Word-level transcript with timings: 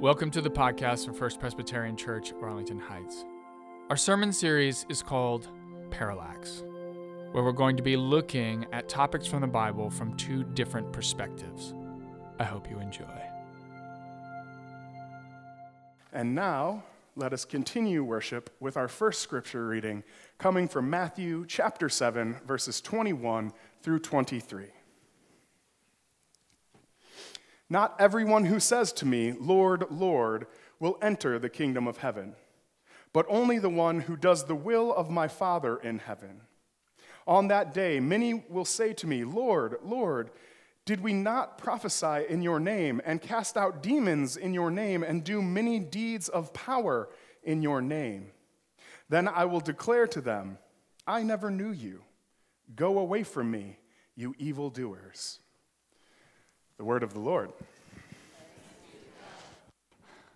Welcome 0.00 0.30
to 0.30 0.40
the 0.40 0.48
podcast 0.48 1.06
from 1.06 1.14
First 1.14 1.40
Presbyterian 1.40 1.96
Church, 1.96 2.32
Arlington 2.40 2.78
Heights. 2.78 3.24
Our 3.90 3.96
sermon 3.96 4.32
series 4.32 4.86
is 4.88 5.02
called 5.02 5.48
Parallax, 5.90 6.62
where 7.32 7.42
we're 7.42 7.50
going 7.50 7.76
to 7.78 7.82
be 7.82 7.96
looking 7.96 8.64
at 8.70 8.88
topics 8.88 9.26
from 9.26 9.40
the 9.40 9.48
Bible 9.48 9.90
from 9.90 10.16
two 10.16 10.44
different 10.44 10.92
perspectives. 10.92 11.74
I 12.38 12.44
hope 12.44 12.70
you 12.70 12.78
enjoy. 12.78 13.20
And 16.12 16.32
now, 16.32 16.84
let 17.16 17.32
us 17.32 17.44
continue 17.44 18.04
worship 18.04 18.54
with 18.60 18.76
our 18.76 18.86
first 18.86 19.20
scripture 19.20 19.66
reading 19.66 20.04
coming 20.38 20.68
from 20.68 20.88
Matthew 20.88 21.44
chapter 21.48 21.88
7, 21.88 22.36
verses 22.46 22.80
21 22.80 23.50
through 23.82 23.98
23. 23.98 24.66
Not 27.70 27.94
everyone 27.98 28.46
who 28.46 28.60
says 28.60 28.92
to 28.94 29.06
me, 29.06 29.32
Lord, 29.32 29.84
Lord, 29.90 30.46
will 30.80 30.98
enter 31.02 31.38
the 31.38 31.50
kingdom 31.50 31.86
of 31.86 31.98
heaven, 31.98 32.34
but 33.12 33.26
only 33.28 33.58
the 33.58 33.68
one 33.68 34.00
who 34.00 34.16
does 34.16 34.44
the 34.44 34.54
will 34.54 34.94
of 34.94 35.10
my 35.10 35.28
Father 35.28 35.76
in 35.76 35.98
heaven. 35.98 36.42
On 37.26 37.48
that 37.48 37.74
day, 37.74 38.00
many 38.00 38.42
will 38.48 38.64
say 38.64 38.94
to 38.94 39.06
me, 39.06 39.24
Lord, 39.24 39.76
Lord, 39.82 40.30
did 40.86 41.02
we 41.02 41.12
not 41.12 41.58
prophesy 41.58 42.24
in 42.30 42.40
your 42.40 42.58
name 42.58 43.02
and 43.04 43.20
cast 43.20 43.58
out 43.58 43.82
demons 43.82 44.38
in 44.38 44.54
your 44.54 44.70
name 44.70 45.02
and 45.02 45.22
do 45.22 45.42
many 45.42 45.78
deeds 45.78 46.30
of 46.30 46.54
power 46.54 47.10
in 47.42 47.60
your 47.60 47.82
name? 47.82 48.30
Then 49.10 49.28
I 49.28 49.44
will 49.44 49.60
declare 49.60 50.06
to 50.06 50.22
them, 50.22 50.56
I 51.06 51.22
never 51.22 51.50
knew 51.50 51.70
you. 51.70 52.04
Go 52.74 52.98
away 52.98 53.22
from 53.22 53.50
me, 53.50 53.78
you 54.16 54.34
evildoers. 54.38 55.40
The 56.78 56.84
word 56.84 57.02
of 57.02 57.12
the 57.12 57.20
Lord. 57.20 57.50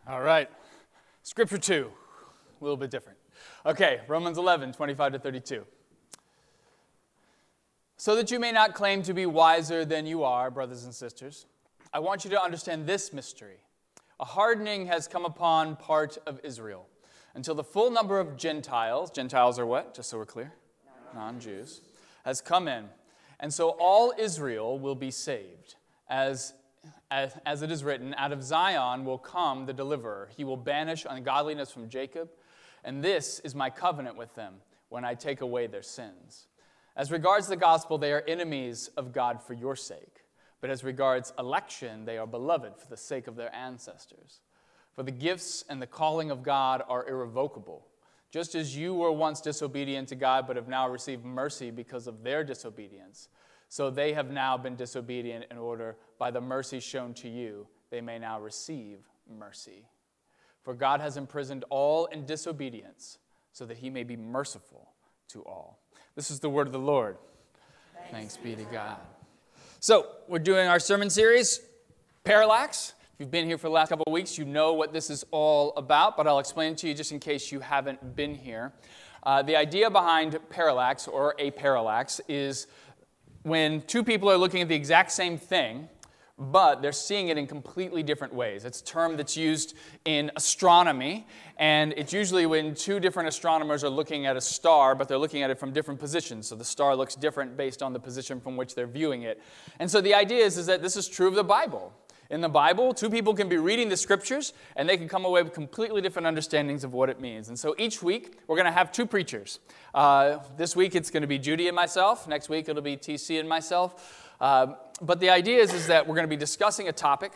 All 0.08 0.20
right. 0.20 0.50
Scripture 1.22 1.56
2, 1.56 1.88
a 2.60 2.64
little 2.64 2.76
bit 2.76 2.90
different. 2.90 3.16
Okay, 3.64 4.00
Romans 4.08 4.38
11, 4.38 4.72
25 4.72 5.12
to 5.12 5.18
32. 5.20 5.64
So 7.96 8.16
that 8.16 8.32
you 8.32 8.40
may 8.40 8.50
not 8.50 8.74
claim 8.74 9.04
to 9.04 9.14
be 9.14 9.24
wiser 9.24 9.84
than 9.84 10.04
you 10.04 10.24
are, 10.24 10.50
brothers 10.50 10.82
and 10.82 10.92
sisters, 10.92 11.46
I 11.92 12.00
want 12.00 12.24
you 12.24 12.30
to 12.30 12.42
understand 12.42 12.88
this 12.88 13.12
mystery. 13.12 13.58
A 14.18 14.24
hardening 14.24 14.86
has 14.86 15.06
come 15.06 15.24
upon 15.24 15.76
part 15.76 16.18
of 16.26 16.40
Israel 16.42 16.88
until 17.36 17.54
the 17.54 17.62
full 17.62 17.92
number 17.92 18.18
of 18.18 18.36
Gentiles, 18.36 19.12
Gentiles 19.12 19.60
are 19.60 19.66
what? 19.66 19.94
Just 19.94 20.10
so 20.10 20.18
we're 20.18 20.26
clear? 20.26 20.52
Non 21.14 21.38
Jews, 21.38 21.82
has 22.24 22.40
come 22.40 22.66
in. 22.66 22.86
And 23.38 23.54
so 23.54 23.76
all 23.78 24.12
Israel 24.18 24.76
will 24.76 24.96
be 24.96 25.12
saved 25.12 25.76
as, 26.12 26.52
as, 27.10 27.34
as, 27.46 27.62
it 27.62 27.70
is 27.70 27.82
written, 27.82 28.14
out 28.18 28.32
of 28.32 28.42
Zion 28.42 29.06
will 29.06 29.16
come 29.18 29.64
the 29.64 29.72
deliverer. 29.72 30.28
He 30.36 30.44
will 30.44 30.58
banish 30.58 31.06
ungodliness 31.08 31.72
from 31.72 31.88
Jacob, 31.88 32.28
and 32.84 33.02
this 33.02 33.40
is 33.40 33.54
my 33.54 33.70
covenant 33.70 34.16
with 34.16 34.34
them 34.34 34.56
when 34.90 35.06
I 35.06 35.14
take 35.14 35.40
away 35.40 35.66
their 35.66 35.82
sins. 35.82 36.48
As 36.96 37.10
regards 37.10 37.48
the 37.48 37.56
gospel, 37.56 37.96
they 37.96 38.12
are 38.12 38.22
enemies 38.28 38.90
of 38.98 39.12
God 39.12 39.42
for 39.42 39.54
your 39.54 39.74
sake. 39.74 40.20
But 40.60 40.68
as 40.68 40.84
regards 40.84 41.32
election, 41.38 42.04
they 42.04 42.18
are 42.18 42.26
beloved 42.26 42.76
for 42.76 42.88
the 42.88 42.96
sake 42.96 43.26
of 43.26 43.34
their 43.34 43.52
ancestors. 43.54 44.42
For 44.94 45.02
the 45.02 45.10
gifts 45.10 45.64
and 45.70 45.80
the 45.80 45.86
calling 45.86 46.30
of 46.30 46.42
God 46.42 46.82
are 46.88 47.08
irrevocable. 47.08 47.86
Just 48.30 48.54
as 48.54 48.76
you 48.76 48.92
were 48.92 49.12
once 49.12 49.40
disobedient 49.40 50.08
to 50.08 50.14
God, 50.14 50.46
but 50.46 50.56
have 50.56 50.68
now 50.68 50.88
received 50.88 51.24
mercy 51.24 51.70
because 51.70 52.06
of 52.06 52.22
their 52.22 52.44
disobedience 52.44 53.28
so 53.72 53.88
they 53.88 54.12
have 54.12 54.30
now 54.30 54.58
been 54.58 54.76
disobedient 54.76 55.46
in 55.50 55.56
order, 55.56 55.96
by 56.18 56.30
the 56.30 56.42
mercy 56.42 56.78
shown 56.78 57.14
to 57.14 57.26
you, 57.26 57.66
they 57.88 58.02
may 58.02 58.18
now 58.18 58.38
receive 58.38 58.98
mercy. 59.26 59.86
For 60.62 60.74
God 60.74 61.00
has 61.00 61.16
imprisoned 61.16 61.64
all 61.70 62.04
in 62.04 62.26
disobedience, 62.26 63.16
so 63.54 63.64
that 63.64 63.78
he 63.78 63.88
may 63.88 64.04
be 64.04 64.14
merciful 64.14 64.90
to 65.28 65.40
all. 65.44 65.78
This 66.16 66.30
is 66.30 66.38
the 66.38 66.50
word 66.50 66.66
of 66.66 66.74
the 66.74 66.78
Lord. 66.78 67.16
Thanks, 67.94 68.10
Thanks 68.10 68.36
be 68.36 68.54
to 68.56 68.70
God. 68.70 68.98
So, 69.80 70.06
we're 70.28 70.38
doing 70.38 70.68
our 70.68 70.78
sermon 70.78 71.08
series, 71.08 71.62
Parallax. 72.24 72.92
If 73.14 73.20
you've 73.20 73.30
been 73.30 73.46
here 73.46 73.56
for 73.56 73.68
the 73.68 73.74
last 73.74 73.88
couple 73.88 74.04
of 74.06 74.12
weeks, 74.12 74.36
you 74.36 74.44
know 74.44 74.74
what 74.74 74.92
this 74.92 75.08
is 75.08 75.24
all 75.30 75.72
about, 75.78 76.18
but 76.18 76.26
I'll 76.26 76.40
explain 76.40 76.72
it 76.72 76.78
to 76.80 76.88
you 76.88 76.94
just 76.94 77.10
in 77.10 77.20
case 77.20 77.50
you 77.50 77.60
haven't 77.60 78.16
been 78.16 78.34
here. 78.34 78.74
Uh, 79.22 79.40
the 79.40 79.56
idea 79.56 79.88
behind 79.88 80.38
parallax 80.50 81.08
or 81.08 81.34
a 81.38 81.52
parallax 81.52 82.20
is 82.28 82.66
when 83.42 83.82
two 83.82 84.04
people 84.04 84.30
are 84.30 84.36
looking 84.36 84.60
at 84.60 84.68
the 84.68 84.74
exact 84.74 85.12
same 85.12 85.36
thing, 85.36 85.88
but 86.38 86.82
they're 86.82 86.92
seeing 86.92 87.28
it 87.28 87.38
in 87.38 87.46
completely 87.46 88.02
different 88.02 88.34
ways. 88.34 88.64
It's 88.64 88.80
a 88.80 88.84
term 88.84 89.16
that's 89.16 89.36
used 89.36 89.76
in 90.04 90.30
astronomy, 90.34 91.26
and 91.56 91.94
it's 91.96 92.12
usually 92.12 92.46
when 92.46 92.74
two 92.74 92.98
different 92.98 93.28
astronomers 93.28 93.84
are 93.84 93.90
looking 93.90 94.26
at 94.26 94.36
a 94.36 94.40
star, 94.40 94.94
but 94.94 95.08
they're 95.08 95.18
looking 95.18 95.42
at 95.42 95.50
it 95.50 95.58
from 95.58 95.72
different 95.72 96.00
positions. 96.00 96.48
So 96.48 96.56
the 96.56 96.64
star 96.64 96.96
looks 96.96 97.14
different 97.14 97.56
based 97.56 97.82
on 97.82 97.92
the 97.92 98.00
position 98.00 98.40
from 98.40 98.56
which 98.56 98.74
they're 98.74 98.86
viewing 98.86 99.22
it. 99.22 99.40
And 99.78 99.90
so 99.90 100.00
the 100.00 100.14
idea 100.14 100.44
is, 100.44 100.56
is 100.56 100.66
that 100.66 100.82
this 100.82 100.96
is 100.96 101.08
true 101.08 101.28
of 101.28 101.34
the 101.34 101.44
Bible 101.44 101.92
in 102.32 102.40
the 102.40 102.48
Bible, 102.48 102.94
two 102.94 103.10
people 103.10 103.34
can 103.34 103.46
be 103.46 103.58
reading 103.58 103.90
the 103.90 103.96
scriptures 103.96 104.54
and 104.74 104.88
they 104.88 104.96
can 104.96 105.06
come 105.06 105.26
away 105.26 105.42
with 105.42 105.52
completely 105.52 106.00
different 106.00 106.26
understandings 106.26 106.82
of 106.82 106.94
what 106.94 107.10
it 107.10 107.20
means. 107.20 107.48
And 107.48 107.58
so 107.58 107.74
each 107.76 108.02
week, 108.02 108.38
we're 108.46 108.56
going 108.56 108.64
to 108.64 108.72
have 108.72 108.90
two 108.90 109.04
preachers. 109.04 109.60
Uh, 109.94 110.38
this 110.56 110.74
week, 110.74 110.94
it's 110.94 111.10
going 111.10 111.20
to 111.20 111.26
be 111.26 111.38
Judy 111.38 111.68
and 111.68 111.76
myself. 111.76 112.26
Next 112.26 112.48
week, 112.48 112.70
it'll 112.70 112.80
be 112.80 112.96
TC 112.96 113.38
and 113.38 113.46
myself. 113.46 114.32
Uh, 114.40 114.68
but 115.02 115.20
the 115.20 115.28
idea 115.28 115.60
is, 115.60 115.74
is 115.74 115.86
that 115.88 116.06
we're 116.06 116.14
going 116.14 116.26
to 116.26 116.34
be 116.34 116.38
discussing 116.38 116.88
a 116.88 116.92
topic. 116.92 117.32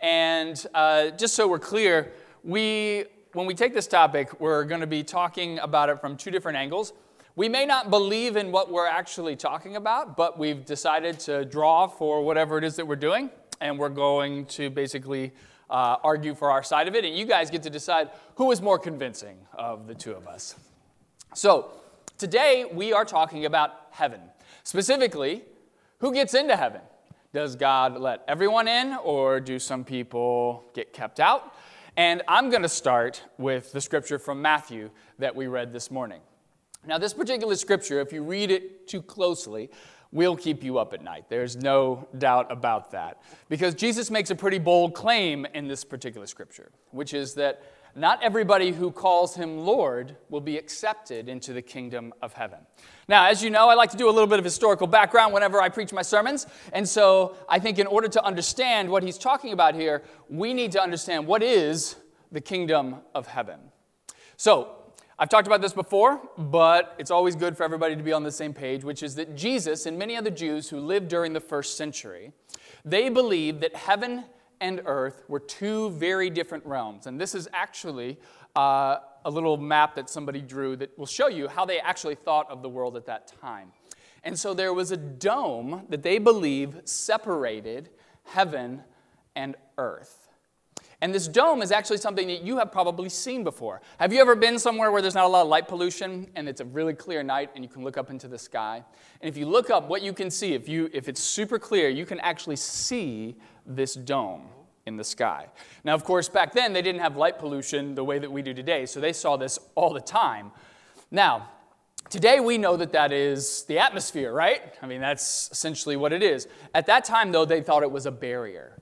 And 0.00 0.64
uh, 0.74 1.10
just 1.10 1.34
so 1.34 1.48
we're 1.48 1.58
clear, 1.58 2.12
we, 2.44 3.06
when 3.32 3.46
we 3.46 3.54
take 3.54 3.74
this 3.74 3.88
topic, 3.88 4.38
we're 4.38 4.62
going 4.62 4.80
to 4.80 4.86
be 4.86 5.02
talking 5.02 5.58
about 5.58 5.88
it 5.88 6.00
from 6.00 6.16
two 6.16 6.30
different 6.30 6.56
angles. 6.56 6.92
We 7.34 7.48
may 7.48 7.66
not 7.66 7.90
believe 7.90 8.36
in 8.36 8.52
what 8.52 8.70
we're 8.70 8.86
actually 8.86 9.34
talking 9.34 9.74
about, 9.74 10.16
but 10.16 10.38
we've 10.38 10.64
decided 10.64 11.18
to 11.20 11.44
draw 11.44 11.88
for 11.88 12.22
whatever 12.22 12.58
it 12.58 12.62
is 12.62 12.76
that 12.76 12.86
we're 12.86 12.94
doing 12.94 13.28
and 13.60 13.78
we're 13.78 13.88
going 13.88 14.46
to 14.46 14.70
basically 14.70 15.32
uh, 15.70 15.96
argue 16.02 16.34
for 16.34 16.50
our 16.50 16.62
side 16.62 16.88
of 16.88 16.94
it, 16.94 17.04
and 17.04 17.16
you 17.16 17.26
guys 17.26 17.50
get 17.50 17.62
to 17.64 17.70
decide 17.70 18.10
who 18.36 18.50
is 18.52 18.62
more 18.62 18.78
convincing 18.78 19.36
of 19.54 19.86
the 19.86 19.94
two 19.94 20.12
of 20.12 20.26
us. 20.28 20.54
So, 21.34 21.70
today 22.18 22.64
we 22.70 22.92
are 22.92 23.04
talking 23.04 23.44
about 23.46 23.72
heaven. 23.90 24.20
Specifically, 24.62 25.42
who 25.98 26.12
gets 26.12 26.34
into 26.34 26.56
heaven? 26.56 26.80
Does 27.32 27.56
God 27.56 27.98
let 27.98 28.22
everyone 28.28 28.68
in, 28.68 28.94
or 29.02 29.40
do 29.40 29.58
some 29.58 29.84
people 29.84 30.64
get 30.74 30.92
kept 30.92 31.20
out? 31.20 31.54
And 31.96 32.22
I'm 32.28 32.50
going 32.50 32.62
to 32.62 32.68
start 32.68 33.22
with 33.38 33.72
the 33.72 33.80
scripture 33.80 34.18
from 34.18 34.40
Matthew 34.40 34.90
that 35.18 35.34
we 35.34 35.46
read 35.46 35.72
this 35.72 35.90
morning. 35.90 36.20
Now, 36.86 36.98
this 36.98 37.12
particular 37.14 37.56
scripture, 37.56 38.00
if 38.00 38.12
you 38.12 38.22
read 38.22 38.50
it 38.50 38.86
too 38.86 39.02
closely, 39.02 39.70
will 40.12 40.36
keep 40.36 40.62
you 40.62 40.78
up 40.78 40.92
at 40.92 41.02
night. 41.02 41.24
There's 41.28 41.56
no 41.56 42.08
doubt 42.16 42.50
about 42.50 42.92
that. 42.92 43.22
Because 43.48 43.74
Jesus 43.74 44.10
makes 44.10 44.30
a 44.30 44.34
pretty 44.34 44.58
bold 44.58 44.94
claim 44.94 45.46
in 45.54 45.68
this 45.68 45.84
particular 45.84 46.26
scripture, 46.26 46.70
which 46.90 47.12
is 47.12 47.34
that 47.34 47.62
not 47.98 48.22
everybody 48.22 48.72
who 48.72 48.90
calls 48.90 49.34
him 49.34 49.56
Lord 49.58 50.16
will 50.28 50.42
be 50.42 50.58
accepted 50.58 51.30
into 51.30 51.54
the 51.54 51.62
kingdom 51.62 52.12
of 52.20 52.34
heaven. 52.34 52.58
Now, 53.08 53.26
as 53.26 53.42
you 53.42 53.48
know, 53.48 53.70
I 53.70 53.74
like 53.74 53.90
to 53.92 53.96
do 53.96 54.10
a 54.10 54.12
little 54.12 54.26
bit 54.26 54.38
of 54.38 54.44
historical 54.44 54.86
background 54.86 55.32
whenever 55.32 55.62
I 55.62 55.70
preach 55.70 55.94
my 55.94 56.02
sermons. 56.02 56.46
And 56.74 56.86
so 56.86 57.36
I 57.48 57.58
think 57.58 57.78
in 57.78 57.86
order 57.86 58.08
to 58.08 58.22
understand 58.22 58.90
what 58.90 59.02
he's 59.02 59.16
talking 59.16 59.54
about 59.54 59.74
here, 59.74 60.02
we 60.28 60.52
need 60.52 60.72
to 60.72 60.82
understand 60.82 61.26
what 61.26 61.42
is 61.42 61.96
the 62.30 62.40
kingdom 62.40 62.96
of 63.14 63.26
heaven. 63.26 63.60
So, 64.36 64.76
I've 65.18 65.30
talked 65.30 65.46
about 65.46 65.62
this 65.62 65.72
before, 65.72 66.20
but 66.36 66.94
it's 66.98 67.10
always 67.10 67.36
good 67.36 67.56
for 67.56 67.62
everybody 67.62 67.96
to 67.96 68.02
be 68.02 68.12
on 68.12 68.22
the 68.22 68.30
same 68.30 68.52
page, 68.52 68.84
which 68.84 69.02
is 69.02 69.14
that 69.14 69.34
Jesus 69.34 69.86
and 69.86 69.98
many 69.98 70.14
other 70.14 70.28
Jews 70.28 70.68
who 70.68 70.78
lived 70.78 71.08
during 71.08 71.32
the 71.32 71.40
first 71.40 71.78
century, 71.78 72.32
they 72.84 73.08
believed 73.08 73.62
that 73.62 73.74
heaven 73.74 74.24
and 74.60 74.82
earth 74.84 75.24
were 75.26 75.40
two 75.40 75.88
very 75.92 76.28
different 76.28 76.66
realms. 76.66 77.06
And 77.06 77.18
this 77.18 77.34
is 77.34 77.48
actually 77.54 78.18
uh, 78.56 78.98
a 79.24 79.30
little 79.30 79.56
map 79.56 79.94
that 79.94 80.10
somebody 80.10 80.42
drew 80.42 80.76
that 80.76 80.98
will 80.98 81.06
show 81.06 81.28
you 81.28 81.48
how 81.48 81.64
they 81.64 81.80
actually 81.80 82.14
thought 82.14 82.50
of 82.50 82.60
the 82.60 82.68
world 82.68 82.94
at 82.94 83.06
that 83.06 83.32
time. 83.40 83.72
And 84.22 84.38
so 84.38 84.52
there 84.52 84.74
was 84.74 84.92
a 84.92 84.98
dome 84.98 85.86
that 85.88 86.02
they 86.02 86.18
believe 86.18 86.82
separated 86.84 87.88
heaven 88.24 88.82
and 89.34 89.56
earth. 89.78 90.25
And 91.02 91.14
this 91.14 91.28
dome 91.28 91.60
is 91.60 91.72
actually 91.72 91.98
something 91.98 92.26
that 92.28 92.42
you 92.42 92.56
have 92.56 92.72
probably 92.72 93.08
seen 93.08 93.44
before. 93.44 93.82
Have 93.98 94.12
you 94.12 94.20
ever 94.20 94.34
been 94.34 94.58
somewhere 94.58 94.90
where 94.90 95.02
there's 95.02 95.14
not 95.14 95.26
a 95.26 95.28
lot 95.28 95.42
of 95.42 95.48
light 95.48 95.68
pollution 95.68 96.26
and 96.34 96.48
it's 96.48 96.60
a 96.60 96.64
really 96.64 96.94
clear 96.94 97.22
night 97.22 97.50
and 97.54 97.62
you 97.62 97.68
can 97.68 97.84
look 97.84 97.98
up 97.98 98.10
into 98.10 98.28
the 98.28 98.38
sky? 98.38 98.82
And 99.20 99.28
if 99.28 99.36
you 99.36 99.46
look 99.46 99.68
up, 99.68 99.88
what 99.88 100.02
you 100.02 100.12
can 100.12 100.30
see, 100.30 100.54
if, 100.54 100.68
you, 100.68 100.88
if 100.94 101.08
it's 101.08 101.20
super 101.20 101.58
clear, 101.58 101.88
you 101.90 102.06
can 102.06 102.18
actually 102.20 102.56
see 102.56 103.36
this 103.66 103.94
dome 103.94 104.48
in 104.86 104.96
the 104.96 105.04
sky. 105.04 105.48
Now, 105.84 105.94
of 105.94 106.04
course, 106.04 106.28
back 106.28 106.52
then 106.52 106.72
they 106.72 106.82
didn't 106.82 107.02
have 107.02 107.16
light 107.16 107.38
pollution 107.38 107.94
the 107.94 108.04
way 108.04 108.18
that 108.18 108.30
we 108.30 108.40
do 108.40 108.54
today, 108.54 108.86
so 108.86 109.00
they 109.00 109.12
saw 109.12 109.36
this 109.36 109.58
all 109.74 109.92
the 109.92 110.00
time. 110.00 110.52
Now, 111.10 111.50
Today, 112.08 112.38
we 112.38 112.56
know 112.56 112.76
that 112.76 112.92
that 112.92 113.10
is 113.10 113.64
the 113.64 113.80
atmosphere, 113.80 114.32
right? 114.32 114.62
I 114.80 114.86
mean, 114.86 115.00
that's 115.00 115.50
essentially 115.50 115.96
what 115.96 116.12
it 116.12 116.22
is. 116.22 116.46
At 116.72 116.86
that 116.86 117.04
time, 117.04 117.32
though, 117.32 117.44
they 117.44 117.60
thought 117.60 117.82
it 117.82 117.90
was 117.90 118.06
a 118.06 118.12
barrier. 118.12 118.75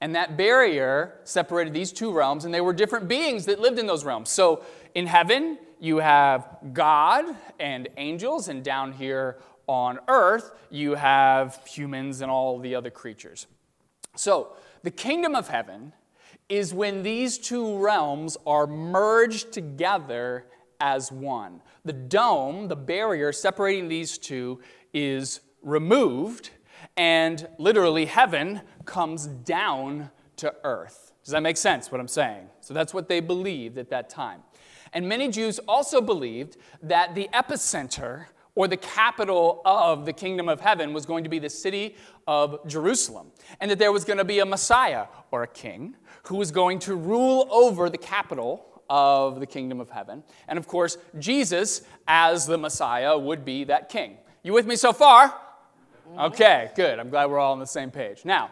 And 0.00 0.14
that 0.14 0.36
barrier 0.36 1.18
separated 1.24 1.74
these 1.74 1.92
two 1.92 2.12
realms, 2.12 2.44
and 2.44 2.54
they 2.54 2.60
were 2.60 2.72
different 2.72 3.08
beings 3.08 3.46
that 3.46 3.58
lived 3.60 3.78
in 3.78 3.86
those 3.86 4.04
realms. 4.04 4.30
So 4.30 4.64
in 4.94 5.06
heaven, 5.06 5.58
you 5.80 5.98
have 5.98 6.58
God 6.72 7.24
and 7.58 7.88
angels, 7.96 8.48
and 8.48 8.62
down 8.62 8.92
here 8.92 9.38
on 9.66 9.98
earth, 10.08 10.52
you 10.70 10.94
have 10.94 11.60
humans 11.66 12.20
and 12.20 12.30
all 12.30 12.58
the 12.58 12.74
other 12.74 12.90
creatures. 12.90 13.46
So 14.16 14.56
the 14.82 14.90
kingdom 14.90 15.34
of 15.34 15.48
heaven 15.48 15.92
is 16.48 16.72
when 16.72 17.02
these 17.02 17.36
two 17.36 17.76
realms 17.76 18.36
are 18.46 18.66
merged 18.66 19.52
together 19.52 20.46
as 20.80 21.12
one. 21.12 21.60
The 21.84 21.92
dome, 21.92 22.68
the 22.68 22.76
barrier 22.76 23.32
separating 23.32 23.88
these 23.88 24.16
two, 24.16 24.60
is 24.94 25.40
removed, 25.62 26.50
and 26.96 27.48
literally 27.58 28.06
heaven 28.06 28.62
comes 28.84 29.26
down 29.26 30.10
to 30.36 30.54
earth. 30.64 31.12
Does 31.24 31.32
that 31.32 31.42
make 31.42 31.56
sense 31.56 31.92
what 31.92 32.00
I'm 32.00 32.08
saying? 32.08 32.46
So 32.60 32.72
that's 32.74 32.94
what 32.94 33.08
they 33.08 33.20
believed 33.20 33.78
at 33.78 33.90
that 33.90 34.08
time. 34.08 34.40
And 34.92 35.08
many 35.08 35.28
Jews 35.28 35.58
also 35.68 36.00
believed 36.00 36.56
that 36.82 37.14
the 37.14 37.28
epicenter 37.34 38.26
or 38.54 38.66
the 38.66 38.76
capital 38.76 39.62
of 39.64 40.04
the 40.04 40.12
kingdom 40.12 40.48
of 40.48 40.60
heaven 40.60 40.92
was 40.92 41.06
going 41.06 41.22
to 41.22 41.30
be 41.30 41.38
the 41.38 41.50
city 41.50 41.94
of 42.26 42.66
Jerusalem, 42.66 43.28
and 43.60 43.70
that 43.70 43.78
there 43.78 43.92
was 43.92 44.04
going 44.04 44.18
to 44.18 44.24
be 44.24 44.40
a 44.40 44.46
Messiah 44.46 45.06
or 45.30 45.44
a 45.44 45.46
king 45.46 45.94
who 46.24 46.36
was 46.36 46.50
going 46.50 46.78
to 46.80 46.96
rule 46.96 47.46
over 47.50 47.88
the 47.88 47.98
capital 47.98 48.82
of 48.90 49.38
the 49.38 49.46
kingdom 49.46 49.80
of 49.80 49.90
heaven. 49.90 50.24
And 50.48 50.58
of 50.58 50.66
course, 50.66 50.98
Jesus, 51.18 51.82
as 52.08 52.46
the 52.46 52.58
Messiah, 52.58 53.16
would 53.16 53.44
be 53.44 53.64
that 53.64 53.88
king. 53.88 54.16
You 54.42 54.54
with 54.54 54.66
me 54.66 54.76
so 54.76 54.92
far? 54.92 55.38
Mm-hmm. 56.08 56.20
Okay, 56.20 56.70
good. 56.74 56.98
I'm 56.98 57.10
glad 57.10 57.26
we're 57.26 57.38
all 57.38 57.52
on 57.52 57.58
the 57.58 57.66
same 57.66 57.90
page. 57.90 58.24
Now, 58.24 58.50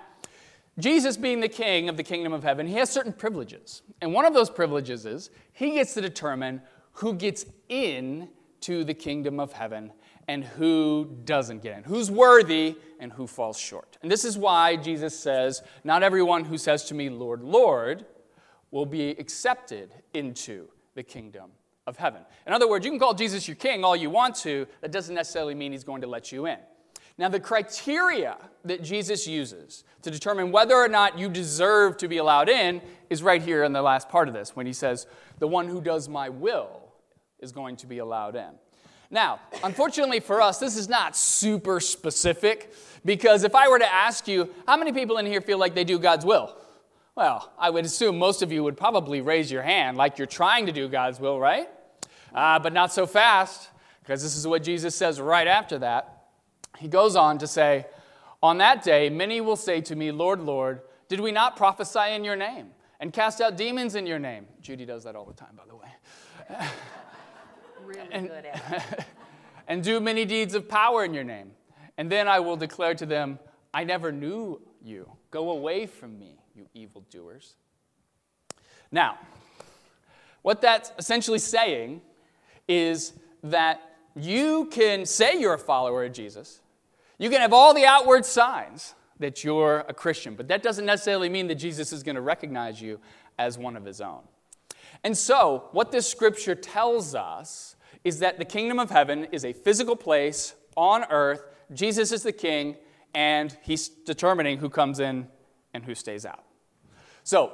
Jesus 0.79 1.17
being 1.17 1.41
the 1.41 1.49
king 1.49 1.89
of 1.89 1.97
the 1.97 2.03
kingdom 2.03 2.33
of 2.33 2.43
heaven, 2.43 2.67
he 2.67 2.75
has 2.75 2.91
certain 2.91 3.13
privileges. 3.13 3.83
And 4.03 4.13
one 4.13 4.27
of 4.27 4.35
those 4.35 4.51
privileges 4.51 5.07
is 5.07 5.31
he 5.53 5.73
gets 5.73 5.95
to 5.95 6.03
determine 6.03 6.61
who 6.93 7.15
gets 7.15 7.47
in 7.69 8.29
to 8.61 8.85
the 8.85 8.95
kingdom 8.95 9.41
of 9.41 9.53
heaven 9.53 9.93
and 10.29 10.45
who 10.45 11.17
doesn't 11.25 11.63
get 11.63 11.79
in, 11.79 11.85
who's 11.85 12.11
worthy 12.11 12.77
and 12.99 13.13
who 13.13 13.27
falls 13.27 13.59
short. 13.59 13.97
And 14.03 14.11
this 14.11 14.25
is 14.25 14.37
why 14.37 14.77
Jesus 14.77 15.19
says, 15.19 15.63
Not 15.85 16.03
everyone 16.03 16.45
who 16.45 16.59
says 16.59 16.85
to 16.85 16.95
me, 16.95 17.09
Lord, 17.09 17.43
Lord, 17.43 18.05
will 18.71 18.87
be 18.87 19.11
accepted 19.11 19.93
into 20.13 20.69
the 20.95 21.03
kingdom 21.03 21.53
of 21.87 21.97
heaven. 21.97 22.23
In 22.47 22.53
other 22.53 22.69
words, 22.69 22.85
you 22.85 22.91
can 22.91 22.99
call 22.99 23.15
Jesus 23.15 23.47
your 23.47 23.55
king 23.55 23.85
all 23.85 23.95
you 23.95 24.11
want 24.11 24.35
to, 24.37 24.67
that 24.81 24.91
doesn't 24.91 25.15
necessarily 25.15 25.55
mean 25.55 25.73
he's 25.73 25.85
going 25.85 26.01
to 26.01 26.09
let 26.09 26.33
you 26.33 26.47
in. 26.47 26.59
Now, 27.19 27.29
the 27.29 27.41
criteria 27.41 28.37
that 28.65 28.83
Jesus 28.83 29.27
uses 29.27 29.85
to 30.03 30.11
determine 30.11 30.53
whether 30.53 30.75
or 30.75 30.89
not 30.89 31.19
you 31.19 31.29
deserve 31.29 31.97
to 31.99 32.09
be 32.09 32.19
allowed 32.19 32.49
in 32.49 32.83
is 33.09 33.23
right 33.23 33.41
here 33.41 33.65
in 33.65 33.73
the 33.73 33.83
last 33.83 34.09
part 34.09 34.29
of 34.29 34.35
this 34.35 34.55
when 34.55 34.67
he 34.67 34.73
says, 34.73 35.07
The 35.39 35.49
one 35.49 35.69
who 35.69 35.81
does 35.81 36.09
my 36.09 36.29
will 36.29 36.93
is 37.39 37.53
going 37.53 37.77
to 37.77 37.87
be 37.87 37.99
allowed 37.99 38.37
in. 38.37 38.51
Now, 39.11 39.41
unfortunately 39.63 40.21
for 40.21 40.43
us, 40.43 40.59
this 40.59 40.77
is 40.77 40.89
not 40.89 41.17
super 41.17 41.81
specific 41.81 42.75
because 43.05 43.45
if 43.45 43.55
I 43.55 43.69
were 43.69 43.79
to 43.79 43.93
ask 43.93 44.27
you, 44.27 44.51
how 44.67 44.77
many 44.77 44.93
people 44.93 45.19
in 45.19 45.27
here 45.27 45.41
feel 45.41 45.59
like 45.59 45.75
they 45.75 45.85
do 45.85 45.99
God's 45.99 46.25
will? 46.25 46.57
Well, 47.15 47.53
I 47.59 47.71
would 47.71 47.85
assume 47.85 48.19
most 48.19 48.43
of 48.43 48.53
you 48.53 48.63
would 48.65 48.77
probably 48.77 49.21
raise 49.21 49.51
your 49.51 49.63
hand 49.63 49.97
like 49.97 50.19
you're 50.19 50.27
trying 50.27 50.67
to 50.67 50.73
do 50.73 50.89
God's 50.89 51.19
will, 51.19 51.39
right? 51.39 51.69
Uh, 52.35 52.59
but 52.59 52.73
not 52.73 52.93
so 52.93 53.07
fast, 53.07 53.71
because 54.03 54.23
this 54.23 54.37
is 54.37 54.47
what 54.47 54.63
Jesus 54.63 54.95
says 54.95 55.21
right 55.21 55.47
after 55.47 55.79
that. 55.79 56.16
He 56.79 56.89
goes 56.89 57.17
on 57.17 57.39
to 57.39 57.47
say, 57.47 57.87
On 58.43 58.59
that 58.59 58.83
day, 58.83 59.09
many 59.09 59.41
will 59.41 59.57
say 59.57 59.81
to 59.83 59.97
me, 59.97 60.11
Lord, 60.11 60.41
Lord, 60.41 60.83
did 61.09 61.21
we 61.21 61.33
not 61.33 61.57
prophesy 61.57 62.13
in 62.13 62.25
your 62.25 62.37
name 62.37 62.71
and 63.01 63.13
cast 63.13 63.41
out 63.41 63.57
demons 63.57 63.95
in 63.95 64.07
your 64.07 64.19
name? 64.19 64.47
Judy 64.61 64.85
does 64.85 65.05
that 65.05 65.17
all 65.17 65.25
the 65.25 65.35
time, 65.35 65.57
by 65.57 65.65
the 65.67 65.77
way. 65.77 66.69
really 67.85 68.09
and, 68.13 68.29
good 68.29 68.45
at 68.45 68.95
it. 68.99 69.05
and 69.69 69.83
do 69.83 70.01
many 70.01 70.25
deeds 70.25 70.55
of 70.55 70.69
power 70.69 71.05
in 71.05 71.15
your 71.15 71.25
name. 71.25 71.53
And 71.99 72.11
then 72.11 72.29
I 72.29 72.41
will 72.41 72.57
declare 72.57 72.95
to 72.95 73.07
them, 73.07 73.39
I 73.73 73.85
never 73.85 74.13
knew 74.13 74.61
you. 74.83 75.11
Go 75.31 75.51
away 75.51 75.87
from 75.87 76.19
me, 76.19 76.39
you 76.55 76.67
evildoers. 76.75 77.55
Now, 78.91 79.19
what 80.43 80.61
that's 80.61 80.93
essentially 80.99 81.39
saying 81.39 82.01
is 82.69 83.15
that 83.43 83.81
you 84.15 84.67
can 84.67 85.05
say 85.05 85.39
you're 85.39 85.55
a 85.55 85.59
follower 85.59 86.05
of 86.05 86.13
Jesus. 86.13 86.61
You 87.19 87.31
can 87.31 87.41
have 87.41 87.53
all 87.53 87.73
the 87.75 87.85
outward 87.85 88.25
signs 88.27 88.95
that 89.19 89.43
you're 89.43 89.85
a 89.89 89.95
Christian, 89.95 90.35
but 90.35 90.49
that 90.49 90.63
doesn't 90.63 90.85
necessarily 90.85 91.29
mean 91.29 91.47
that 91.49 91.55
Jesus 91.55 91.93
is 91.93 92.03
going 92.03 92.17
to 92.17 92.21
recognize 92.21 92.81
you 92.81 93.01
as 93.39 93.59
one 93.59 93.77
of 93.77 93.85
his 93.85 94.01
own. 94.01 94.21
And 95.03 95.17
so, 95.17 95.69
what 95.73 95.93
this 95.93 96.09
scripture 96.09 96.55
tells 96.55 97.15
us 97.15 97.77
is 98.05 98.19
that 98.21 98.39
the 98.39 98.45
kingdom 98.45 98.79
of 98.79 98.91
heaven 98.91 99.25
is 99.33 99.45
a 99.45 99.53
physical 99.53 99.97
place 99.97 100.55
on 100.77 101.05
earth. 101.11 101.43
Jesus 101.73 102.13
is 102.13 102.23
the 102.23 102.33
king, 102.33 102.77
and 103.15 103.57
he's 103.63 103.89
determining 103.89 104.59
who 104.59 104.69
comes 104.69 105.01
in 105.01 105.27
and 105.75 105.85
who 105.85 105.95
stays 105.95 106.25
out. 106.25 106.45
So, 107.25 107.53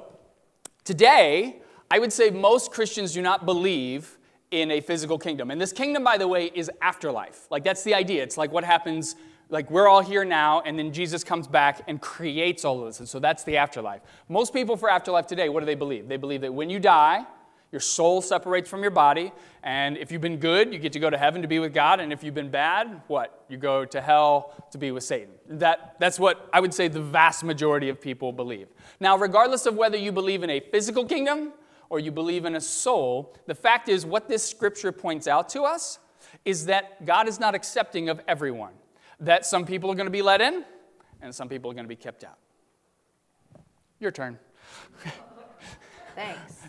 today, 0.85 1.63
I 1.91 1.99
would 1.99 2.13
say 2.13 2.31
most 2.31 2.73
Christians 2.73 3.13
do 3.13 3.23
not 3.23 3.47
believe 3.47 4.19
in 4.51 4.71
a 4.71 4.81
physical 4.81 5.19
kingdom. 5.19 5.51
And 5.51 5.61
this 5.61 5.73
kingdom, 5.73 6.05
by 6.05 6.19
the 6.19 6.29
way, 6.29 6.51
is 6.55 6.71
afterlife. 6.83 7.47
Like, 7.51 7.65
that's 7.65 7.83
the 7.83 7.95
idea. 7.95 8.23
It's 8.23 8.37
like 8.37 8.53
what 8.53 8.65
happens, 8.65 9.17
like, 9.53 9.71
we're 9.71 9.87
all 9.87 10.01
here 10.01 10.25
now, 10.25 10.63
and 10.63 10.79
then 10.79 10.95
Jesus 10.95 11.23
comes 11.23 11.47
back 11.47 11.83
and 11.87 12.01
creates 12.01 12.65
all 12.65 12.81
of 12.81 12.87
this. 12.87 13.01
And 13.01 13.09
so 13.09 13.19
that's 13.19 13.45
the 13.45 13.59
afterlife. 13.59 14.01
Most 14.31 14.55
people 14.55 14.79
for 14.79 14.89
afterlife 14.89 15.27
today, 15.27 15.51
what 15.51 15.61
do 15.61 15.67
they 15.67 15.75
believe? 15.75 16.09
They 16.09 16.17
believe 16.17 16.41
that 16.41 16.55
when 16.55 16.71
you 16.71 16.81
die, 16.81 17.27
your 17.71 17.81
soul 17.81 18.23
separates 18.23 18.71
from 18.71 18.81
your 18.81 18.91
body, 18.91 19.31
and 19.63 19.99
if 19.99 20.11
you've 20.11 20.23
been 20.23 20.39
good, 20.39 20.73
you 20.73 20.79
get 20.79 20.95
to 20.95 20.99
go 20.99 21.11
to 21.11 21.19
heaven 21.19 21.43
to 21.43 21.49
be 21.49 21.59
with 21.59 21.75
God, 21.75 22.01
and 22.01 22.15
if 22.15 22.25
you've 22.25 22.35
been 22.35 22.51
bad, 22.51 23.03
what? 23.09 23.45
You 23.51 23.59
go 23.59 23.85
to 23.85 24.01
hell 24.01 24.55
to 24.71 24.79
be 24.79 24.91
with 24.91 25.05
Satan. 25.05 25.35
That, 25.49 25.97
that's 26.01 26.19
what 26.19 26.49
I 26.51 26.61
would 26.61 26.73
say 26.73 26.89
the 26.89 27.03
vast 27.03 27.45
majority 27.45 27.91
of 27.91 28.01
people 28.01 28.33
believe. 28.33 28.69
Now, 29.01 29.19
regardless 29.19 29.67
of 29.67 29.75
whether 29.75 29.99
you 29.99 30.13
believe 30.13 30.43
in 30.43 30.49
a 30.49 30.61
physical 30.61 31.05
kingdom 31.05 31.53
or 31.91 31.99
you 31.99 32.11
believe 32.11 32.47
in 32.47 32.57
a 32.57 32.61
soul, 32.61 33.37
the 33.47 33.55
fact 33.55 33.91
is, 33.91 34.07
what 34.07 34.29
this 34.29 34.49
scripture 34.49 34.93
points 34.93 35.27
out 35.27 35.51
to 35.51 35.65
us 35.65 35.99
is 36.47 36.65
that 36.67 37.05
God 37.05 37.29
is 37.29 37.39
not 37.39 37.55
accepting 37.55 38.09
of 38.09 38.19
everyone. 38.27 38.73
That 39.21 39.47
some 39.47 39.65
people 39.65 39.91
are 39.91 39.95
going 39.95 40.07
to 40.07 40.11
be 40.11 40.23
let 40.23 40.41
in, 40.41 40.65
and 41.21 41.35
some 41.35 41.49
people 41.49 41.71
are 41.71 41.75
going 41.75 41.85
to 41.85 41.89
be 41.89 41.97
kept 41.97 42.25
out. 42.25 42.39
Your 44.01 44.11
turn. 44.11 44.39
Thanks. 46.15 46.69